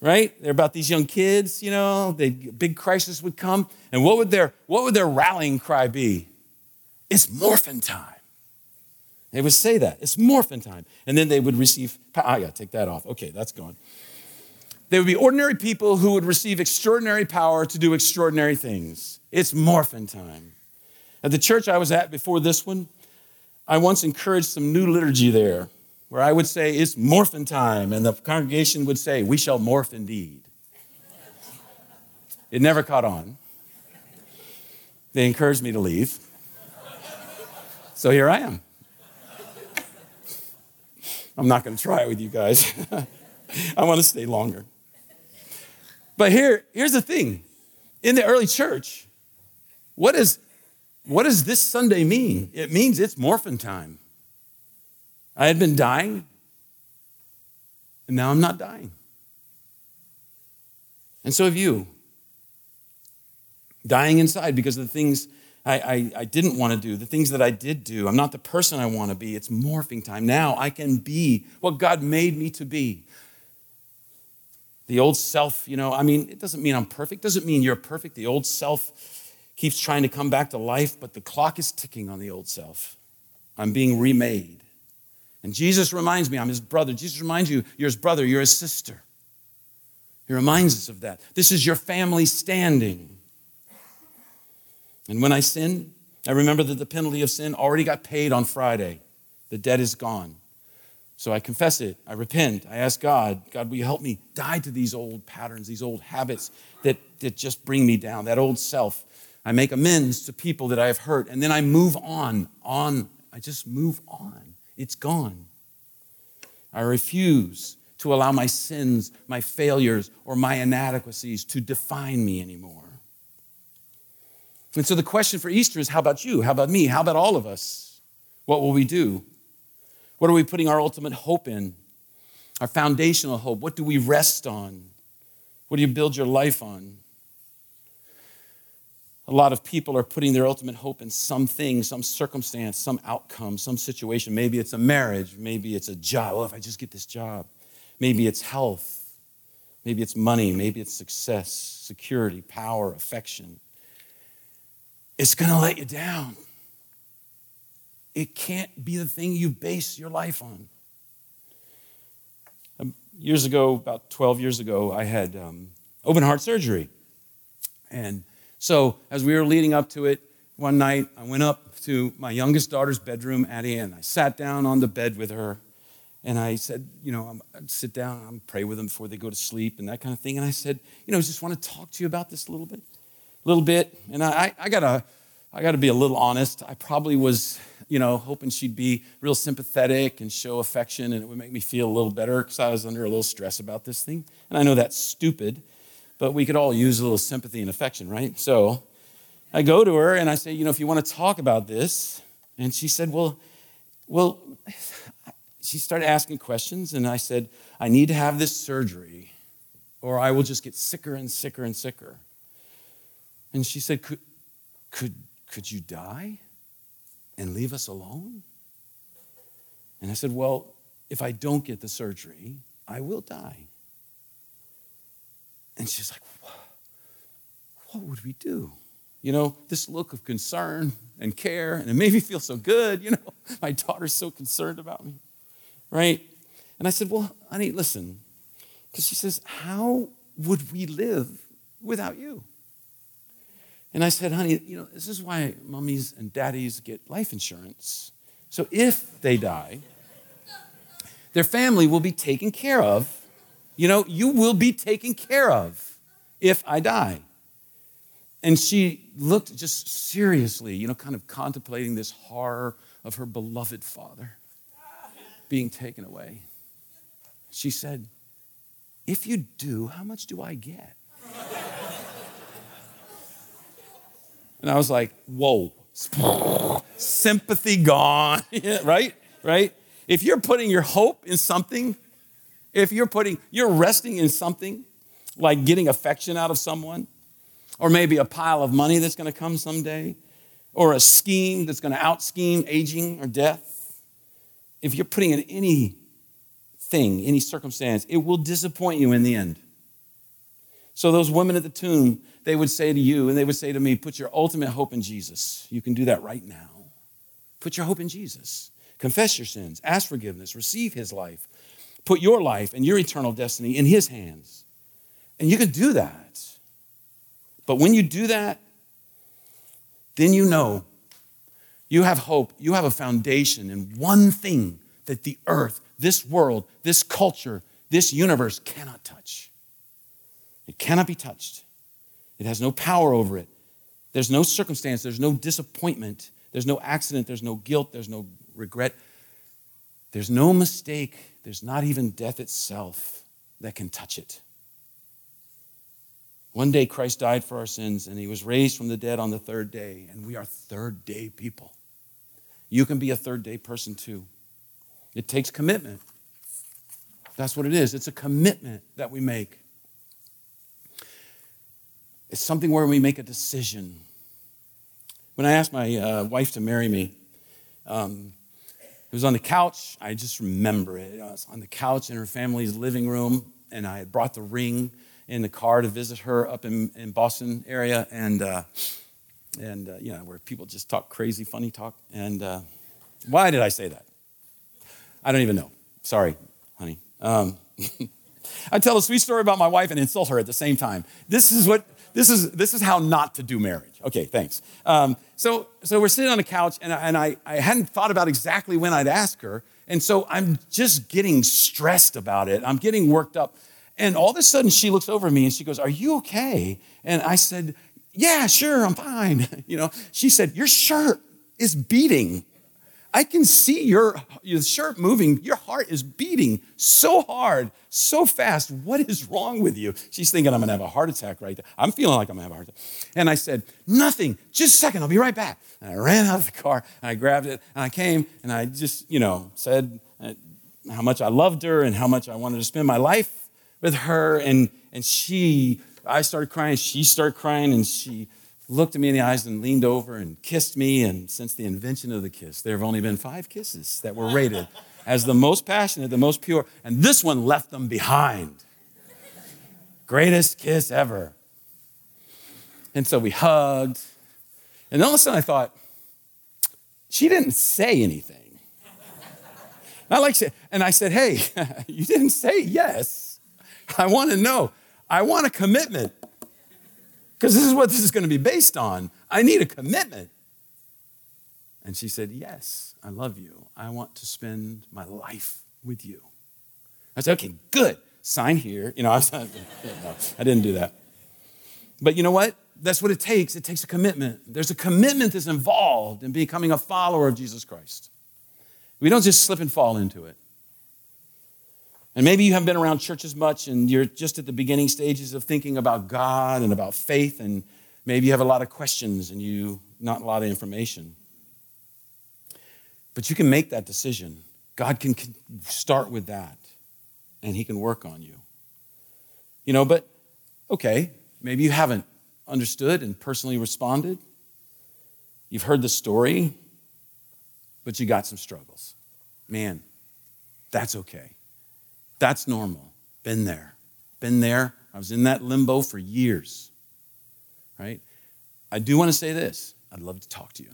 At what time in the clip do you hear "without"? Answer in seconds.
241.82-242.18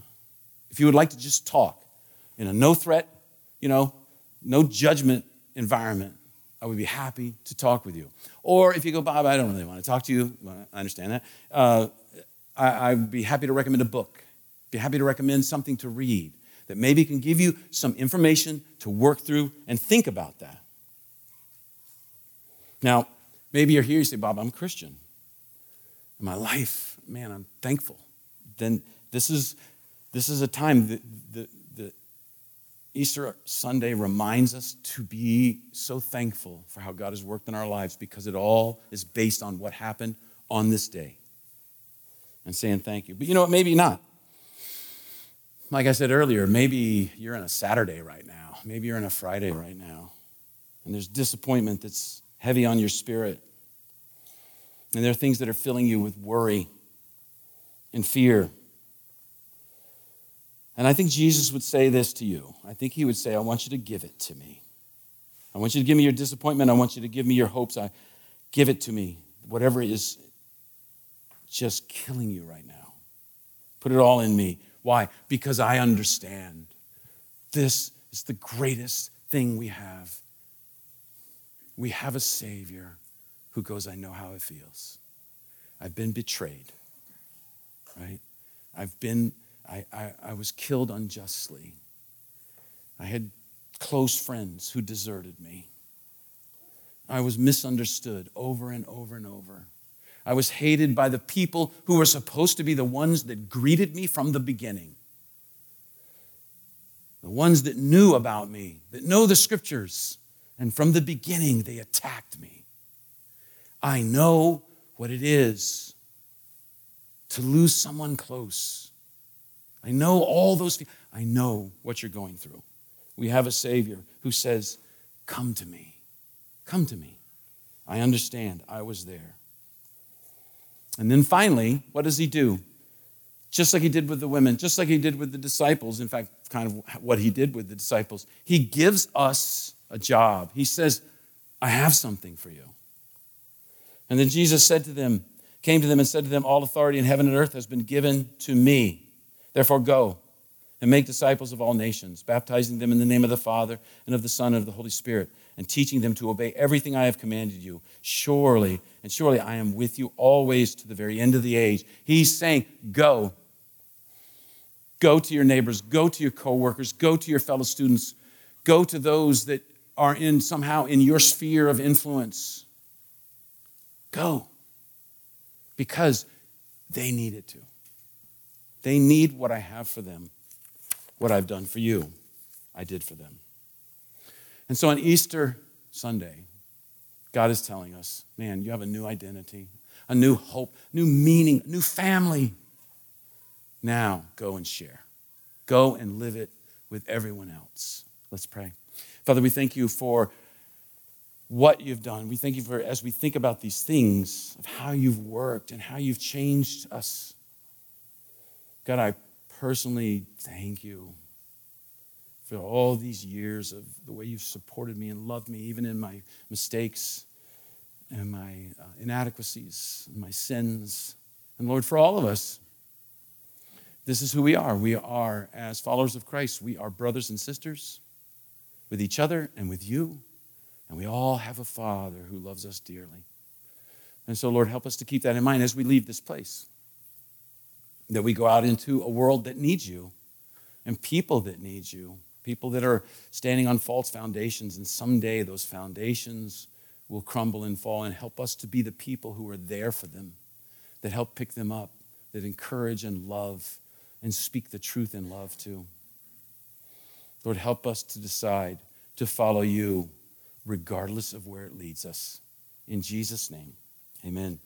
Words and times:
If 0.71 0.81
you 0.81 0.87
would 0.87 0.95
like 0.95 1.11
to 1.11 1.19
just 1.19 1.47
talk 1.47 1.83
in 2.39 2.47
a 2.47 2.53
no 2.53 2.75
threat, 2.75 3.09
you 3.61 3.69
know, 3.69 3.95
no 4.43 4.63
judgment 4.63 5.25
environment, 5.55 6.15
I 6.61 6.67
would 6.67 6.79
be 6.79 6.85
happy 6.85 7.35
to 7.45 7.57
talk 7.57 7.85
with 7.85 7.97
you. 7.97 8.11
Or 8.43 8.75
if 8.75 8.85
you 8.85 8.93
go, 8.93 9.03
Bob, 9.03 9.27
I 9.27 9.37
don't 9.37 9.53
really 9.53 9.65
want 9.65 9.81
to 9.81 9.85
talk 9.85 10.05
to 10.05 10.13
you, 10.13 10.37
I 10.73 10.79
understand 10.79 11.13
that. 11.13 11.25
Uh, 11.51 11.89
I, 12.57 12.91
I'd 12.91 13.11
be 13.11 13.23
happy 13.23 13.47
to 13.47 13.53
recommend 13.53 13.83
a 13.83 13.87
book, 13.87 14.25
be 14.71 14.79
happy 14.79 14.99
to 14.99 15.05
recommend 15.05 15.45
something 15.45 15.77
to 15.79 15.89
read 15.89 16.33
that 16.69 16.77
maybe 16.77 17.05
can 17.05 17.21
give 17.21 17.41
you 17.41 17.57
some 17.71 17.95
information 17.97 18.63
to 18.79 18.91
work 18.91 19.21
through 19.21 19.53
and 19.67 19.81
think 19.81 20.07
about 20.07 20.39
that. 20.39 20.62
Now, 22.83 23.07
maybe 23.53 23.75
you're 23.75 23.83
here, 23.83 23.99
you 23.99 24.05
say, 24.05 24.17
Bob, 24.17 24.39
I'm 24.39 24.51
Christian. 24.51 24.97
In 26.19 26.27
my 26.27 26.35
life, 26.35 26.97
man, 27.07 27.31
I'm 27.31 27.47
thankful. 27.61 27.99
Then 28.59 28.83
this 29.11 29.31
is, 29.31 29.57
this 30.13 30.29
is 30.29 30.43
a 30.43 30.49
time 30.49 30.89
that 30.89 31.03
the, 31.33 31.49
the 31.77 31.93
Easter 32.95 33.37
Sunday 33.45 33.95
reminds 33.95 34.55
us 34.55 34.75
to 34.83 35.03
be 35.03 35.61
so 35.73 36.01
thankful 36.01 36.65
for 36.69 36.81
how 36.81 36.93
God 36.93 37.13
has 37.13 37.25
worked 37.25 37.49
in 37.49 37.55
our 37.55 37.67
lives 37.67 37.97
because 37.97 38.27
it 38.27 38.35
all 38.35 38.81
is 38.91 39.05
based 39.05 39.43
on 39.43 39.59
what 39.59 39.73
happened 39.73 40.17
on 40.51 40.71
this 40.71 40.89
day 40.89 41.17
and 42.45 42.55
saying 42.55 42.81
thank 42.81 43.09
you. 43.09 43.15
But 43.15 43.27
you 43.27 43.35
know 43.35 43.43
what? 43.43 43.51
Maybe 43.51 43.75
not. 43.75 44.01
Like 45.71 45.87
I 45.87 45.93
said 45.93 46.11
earlier, 46.11 46.47
maybe 46.47 47.13
you're 47.17 47.35
in 47.35 47.43
a 47.43 47.49
Saturday 47.49 48.03
right 48.03 48.27
now. 48.27 48.59
Maybe 48.65 48.89
you're 48.89 48.99
in 48.99 49.05
a 49.05 49.11
Friday 49.11 49.51
right 49.51 49.77
now. 49.77 50.13
And 50.85 50.93
there's 50.93 51.09
disappointment 51.09 51.81
that's 51.81 52.22
heavy 52.43 52.67
on 52.67 52.77
your 52.77 52.89
spirit. 52.89 53.39
And 54.97 55.05
there 55.05 55.13
are 55.13 55.15
things 55.15 55.39
that 55.39 55.49
are 55.49 55.55
filling 55.55 55.87
you 55.87 56.01
with 56.01 56.19
worry 56.19 56.67
and 57.93 58.05
fear. 58.05 58.51
And 60.77 60.85
I 60.85 60.93
think 60.93 61.09
Jesus 61.09 61.53
would 61.53 61.63
say 61.63 61.89
this 61.89 62.13
to 62.15 62.25
you. 62.25 62.53
I 62.67 62.75
think 62.75 62.95
he 62.95 63.05
would 63.05 63.17
say, 63.17 63.37
I 63.37 63.39
want 63.39 63.65
you 63.65 63.71
to 63.71 63.79
give 63.79 64.03
it 64.03 64.19
to 64.19 64.35
me. 64.35 64.61
I 65.55 65.59
want 65.59 65.77
you 65.77 65.83
to 65.83 65.87
give 65.87 65.97
me 65.97 66.03
your 66.03 66.13
disappointment. 66.13 66.69
I 66.69 66.73
want 66.73 66.97
you 66.97 67.03
to 67.03 67.09
give 67.09 67.27
me 67.27 67.35
your 67.35 67.47
hopes. 67.47 67.77
I 67.77 67.93
give 68.51 68.69
it 68.69 68.81
to 68.83 68.93
me. 68.93 69.19
Whatever 69.49 69.81
is 69.81 70.19
just 71.49 71.89
killing 71.89 72.29
you 72.29 72.43
right 72.43 72.67
now. 72.67 72.95
Put 73.79 73.93
it 73.93 73.99
all 73.99 74.19
in 74.19 74.35
me. 74.35 74.59
Why? 74.83 75.11
Because 75.29 75.61
I 75.61 75.79
understand 75.79 76.67
this 77.53 77.93
is 78.11 78.25
the 78.25 78.33
greatest 78.33 79.13
thing 79.29 79.57
we 79.57 79.69
have 79.69 80.22
we 81.83 81.91
have 81.91 82.15
a 82.15 82.21
Savior 82.21 82.97
who 83.51 83.63
goes, 83.63 83.89
I 83.89 83.97
know 83.97 84.13
how 84.13 84.35
it 84.35 84.41
feels. 84.41 84.99
I've 85.81 85.97
been 85.97 86.13
betrayed, 86.13 86.67
right? 87.99 88.21
I've 88.73 88.99
been, 89.01 89.33
I, 89.69 89.85
I, 89.93 90.13
I 90.23 90.35
was 90.35 90.53
killed 90.53 90.93
unjustly. 90.93 91.75
I 93.01 93.07
had 93.07 93.33
close 93.81 94.17
friends 94.17 94.71
who 94.71 94.81
deserted 94.81 95.41
me. 95.41 95.71
I 97.09 97.19
was 97.19 97.37
misunderstood 97.37 98.31
over 98.37 98.71
and 98.71 98.87
over 98.87 99.17
and 99.17 99.27
over. 99.27 99.67
I 100.25 100.35
was 100.35 100.51
hated 100.51 100.95
by 100.95 101.09
the 101.09 101.19
people 101.19 101.75
who 101.87 101.99
were 101.99 102.07
supposed 102.07 102.59
to 102.59 102.63
be 102.63 102.75
the 102.75 102.85
ones 102.85 103.25
that 103.25 103.49
greeted 103.49 103.97
me 103.97 104.07
from 104.07 104.31
the 104.31 104.39
beginning. 104.39 104.95
The 107.25 107.31
ones 107.31 107.65
that 107.65 107.77
knew 107.77 108.15
about 108.15 108.49
me, 108.49 108.83
that 108.93 109.03
know 109.03 109.27
the 109.27 109.35
scriptures. 109.35 110.19
And 110.63 110.73
from 110.73 110.93
the 110.93 111.01
beginning, 111.01 111.63
they 111.63 111.79
attacked 111.79 112.39
me. 112.41 112.63
I 113.83 114.03
know 114.03 114.63
what 114.95 115.11
it 115.11 115.21
is 115.21 115.93
to 117.31 117.43
lose 117.43 117.75
someone 117.75 118.15
close. 118.15 118.93
I 119.83 119.91
know 119.91 120.23
all 120.23 120.55
those 120.55 120.77
things. 120.77 120.89
I 121.13 121.25
know 121.25 121.73
what 121.83 122.01
you're 122.01 122.11
going 122.13 122.37
through. 122.37 122.63
We 123.17 123.29
have 123.31 123.49
a 123.49 123.51
Savior 123.51 123.99
who 124.23 124.31
says, 124.31 124.79
Come 125.27 125.53
to 125.55 125.67
me. 125.67 125.97
Come 126.65 126.87
to 126.87 126.97
me. 126.97 127.17
I 127.89 127.99
understand. 127.99 128.63
I 128.69 128.83
was 128.83 129.05
there. 129.05 129.35
And 130.97 131.11
then 131.11 131.25
finally, 131.25 131.83
what 131.91 132.03
does 132.03 132.19
he 132.19 132.29
do? 132.29 132.61
Just 133.51 133.75
like 133.75 133.83
he 133.83 133.89
did 133.89 134.09
with 134.09 134.21
the 134.21 134.29
women, 134.29 134.57
just 134.59 134.79
like 134.79 134.87
he 134.87 134.99
did 134.99 135.19
with 135.19 135.33
the 135.33 135.39
disciples, 135.39 135.99
in 135.99 136.07
fact, 136.07 136.29
kind 136.51 136.69
of 136.69 137.03
what 137.03 137.19
he 137.19 137.31
did 137.31 137.53
with 137.53 137.69
the 137.69 137.75
disciples, 137.75 138.29
he 138.45 138.61
gives 138.61 139.09
us 139.13 139.75
a 139.93 139.99
job. 139.99 140.51
He 140.55 140.65
says, 140.65 141.03
I 141.61 141.69
have 141.69 141.95
something 141.95 142.35
for 142.35 142.51
you. 142.51 142.65
And 144.11 144.19
then 144.19 144.29
Jesus 144.29 144.67
said 144.67 144.85
to 144.87 144.91
them, 144.91 145.25
came 145.63 145.81
to 145.81 145.87
them 145.87 146.01
and 146.01 146.09
said 146.09 146.25
to 146.25 146.31
them, 146.31 146.45
All 146.45 146.65
authority 146.65 146.99
in 146.99 147.05
heaven 147.05 147.29
and 147.29 147.37
earth 147.37 147.53
has 147.53 147.67
been 147.67 147.85
given 147.85 148.29
to 148.41 148.55
me. 148.55 149.07
Therefore, 149.53 149.79
go 149.79 150.19
and 150.81 150.91
make 150.91 151.07
disciples 151.07 151.53
of 151.53 151.61
all 151.61 151.75
nations, 151.75 152.23
baptizing 152.23 152.79
them 152.79 152.91
in 152.91 152.99
the 152.99 153.07
name 153.07 153.23
of 153.23 153.31
the 153.31 153.37
Father 153.37 153.79
and 154.07 154.15
of 154.15 154.23
the 154.23 154.29
Son 154.29 154.55
and 154.55 154.57
of 154.57 154.67
the 154.67 154.73
Holy 154.73 154.91
Spirit, 154.91 155.31
and 155.57 155.69
teaching 155.69 156.01
them 156.01 156.15
to 156.15 156.29
obey 156.29 156.53
everything 156.55 156.97
I 156.97 157.05
have 157.05 157.19
commanded 157.19 157.59
you. 157.59 157.81
Surely, 158.01 158.81
and 159.03 159.13
surely 159.13 159.39
I 159.39 159.55
am 159.55 159.75
with 159.75 159.99
you 159.99 160.13
always 160.17 160.75
to 160.77 160.89
the 160.89 160.95
very 160.95 161.21
end 161.21 161.35
of 161.35 161.43
the 161.43 161.57
age. 161.57 161.85
He's 162.05 162.37
saying, 162.37 162.67
Go. 162.91 163.33
Go 164.99 165.19
to 165.19 165.35
your 165.35 165.45
neighbors, 165.45 165.81
go 165.81 166.09
to 166.09 166.23
your 166.23 166.31
coworkers, 166.31 166.93
go 166.93 167.17
to 167.17 167.31
your 167.31 167.41
fellow 167.41 167.65
students, 167.65 168.15
go 168.63 168.85
to 168.85 169.01
those 169.01 169.47
that 169.47 169.63
are 169.97 170.15
in 170.15 170.41
somehow 170.41 170.87
in 170.87 171.01
your 171.01 171.19
sphere 171.19 171.69
of 171.69 171.81
influence. 171.81 172.65
Go. 174.11 174.47
Because 175.77 176.27
they 176.91 177.13
need 177.13 177.35
it 177.35 177.49
to. 177.49 177.59
They 178.83 178.99
need 178.99 179.33
what 179.33 179.51
I 179.51 179.59
have 179.59 179.89
for 179.89 180.03
them, 180.03 180.31
what 181.19 181.31
I've 181.31 181.47
done 181.47 181.65
for 181.67 181.79
you, 181.79 182.13
I 182.75 182.85
did 182.85 183.05
for 183.05 183.15
them. 183.15 183.39
And 184.69 184.77
so 184.77 184.89
on 184.89 184.99
Easter 184.99 185.57
Sunday, 185.91 186.45
God 187.33 187.51
is 187.51 187.63
telling 187.63 187.95
us, 187.95 188.25
man, 188.37 188.63
you 188.63 188.71
have 188.71 188.83
a 188.83 188.87
new 188.87 189.07
identity, 189.07 189.69
a 190.09 190.15
new 190.15 190.35
hope, 190.35 190.75
new 190.93 191.07
meaning, 191.07 191.63
new 191.65 191.81
family. 191.81 192.55
Now 193.83 194.25
go 194.37 194.57
and 194.57 194.67
share. 194.67 195.05
Go 195.67 195.95
and 195.95 196.19
live 196.19 196.37
it 196.37 196.51
with 196.91 197.09
everyone 197.09 197.51
else. 197.51 198.05
Let's 198.33 198.47
pray. 198.47 198.73
Father, 199.27 199.43
we 199.43 199.51
thank 199.51 199.77
you 199.77 199.89
for 199.89 200.31
what 201.49 201.83
you've 201.83 202.03
done. 202.03 202.31
We 202.31 202.37
thank 202.37 202.57
you 202.57 202.63
for, 202.63 202.81
as 202.81 203.03
we 203.03 203.11
think 203.11 203.37
about 203.37 203.61
these 203.61 203.83
things, 203.83 204.57
of 204.59 204.65
how 204.65 204.93
you've 204.93 205.27
worked 205.27 205.71
and 205.71 205.83
how 205.83 205.99
you've 205.99 206.19
changed 206.19 206.91
us. 206.91 207.35
God, 208.87 208.99
I 208.99 209.13
personally 209.61 210.25
thank 210.39 210.83
you 210.83 211.13
for 212.47 212.57
all 212.57 212.97
these 212.97 213.23
years 213.23 213.75
of 213.75 213.85
the 214.07 214.15
way 214.15 214.25
you've 214.25 214.41
supported 214.41 214.97
me 214.97 215.11
and 215.11 215.29
loved 215.29 215.51
me, 215.51 215.59
even 215.59 215.85
in 215.85 216.01
my 216.01 216.23
mistakes 216.49 217.27
and 218.11 218.33
my 218.33 218.69
uh, 218.81 218.85
inadequacies 218.99 220.09
and 220.11 220.19
my 220.19 220.31
sins. 220.31 221.17
And 221.59 221.69
Lord, 221.69 221.85
for 221.85 221.99
all 221.99 222.17
of 222.17 222.25
us, 222.25 222.61
this 224.07 224.23
is 224.23 224.33
who 224.33 224.41
we 224.41 224.57
are. 224.57 224.75
We 224.75 224.95
are, 224.95 225.51
as 225.53 225.81
followers 225.81 226.17
of 226.17 226.25
Christ, 226.25 226.63
we 226.63 226.79
are 226.79 226.89
brothers 226.89 227.29
and 227.29 227.39
sisters 227.39 228.01
with 228.93 229.01
each 229.01 229.19
other 229.19 229.51
and 229.57 229.71
with 229.71 229.83
you. 229.83 230.21
And 230.91 230.99
we 230.99 231.07
all 231.07 231.39
have 231.39 231.59
a 231.59 231.65
Father 231.65 232.27
who 232.29 232.37
loves 232.37 232.67
us 232.67 232.79
dearly. 232.79 233.25
And 234.27 234.37
so, 234.37 234.51
Lord, 234.51 234.69
help 234.69 234.85
us 234.85 234.97
to 234.97 235.07
keep 235.07 235.23
that 235.23 235.35
in 235.35 235.43
mind 235.43 235.63
as 235.63 235.75
we 235.75 235.83
leave 235.83 236.07
this 236.07 236.21
place. 236.21 236.67
That 238.11 238.21
we 238.21 238.35
go 238.35 238.47
out 238.47 238.65
into 238.65 239.03
a 239.03 239.09
world 239.09 239.45
that 239.45 239.57
needs 239.57 239.89
you 239.89 240.13
and 240.85 241.01
people 241.01 241.41
that 241.41 241.59
need 241.59 241.91
you, 241.91 242.19
people 242.43 242.69
that 242.69 242.85
are 242.85 243.03
standing 243.31 243.67
on 243.67 243.79
false 243.79 244.11
foundations, 244.11 244.77
and 244.77 244.87
someday 244.87 245.43
those 245.43 245.65
foundations 245.65 246.67
will 247.09 247.23
crumble 247.23 247.65
and 247.65 247.79
fall, 247.79 248.05
and 248.05 248.15
help 248.15 248.39
us 248.39 248.55
to 248.57 248.67
be 248.67 248.83
the 248.83 248.93
people 248.93 249.33
who 249.33 249.49
are 249.49 249.57
there 249.57 249.91
for 249.91 250.07
them, 250.07 250.35
that 251.01 251.13
help 251.13 251.35
pick 251.35 251.55
them 251.55 251.73
up, 251.73 251.93
that 252.33 252.45
encourage 252.45 253.05
and 253.05 253.27
love 253.27 253.79
and 254.23 254.35
speak 254.35 254.71
the 254.71 254.79
truth 254.79 255.15
in 255.15 255.31
love 255.31 255.57
too. 255.57 255.87
Lord, 257.45 257.57
help 257.57 257.87
us 257.87 258.03
to 258.05 258.19
decide 258.21 258.79
to 259.17 259.27
follow 259.27 259.63
you 259.63 260.11
regardless 260.65 261.33
of 261.33 261.47
where 261.47 261.65
it 261.65 261.77
leads 261.77 262.05
us. 262.05 262.41
In 262.87 263.03
Jesus' 263.03 263.51
name, 263.51 263.75
amen. 264.25 264.59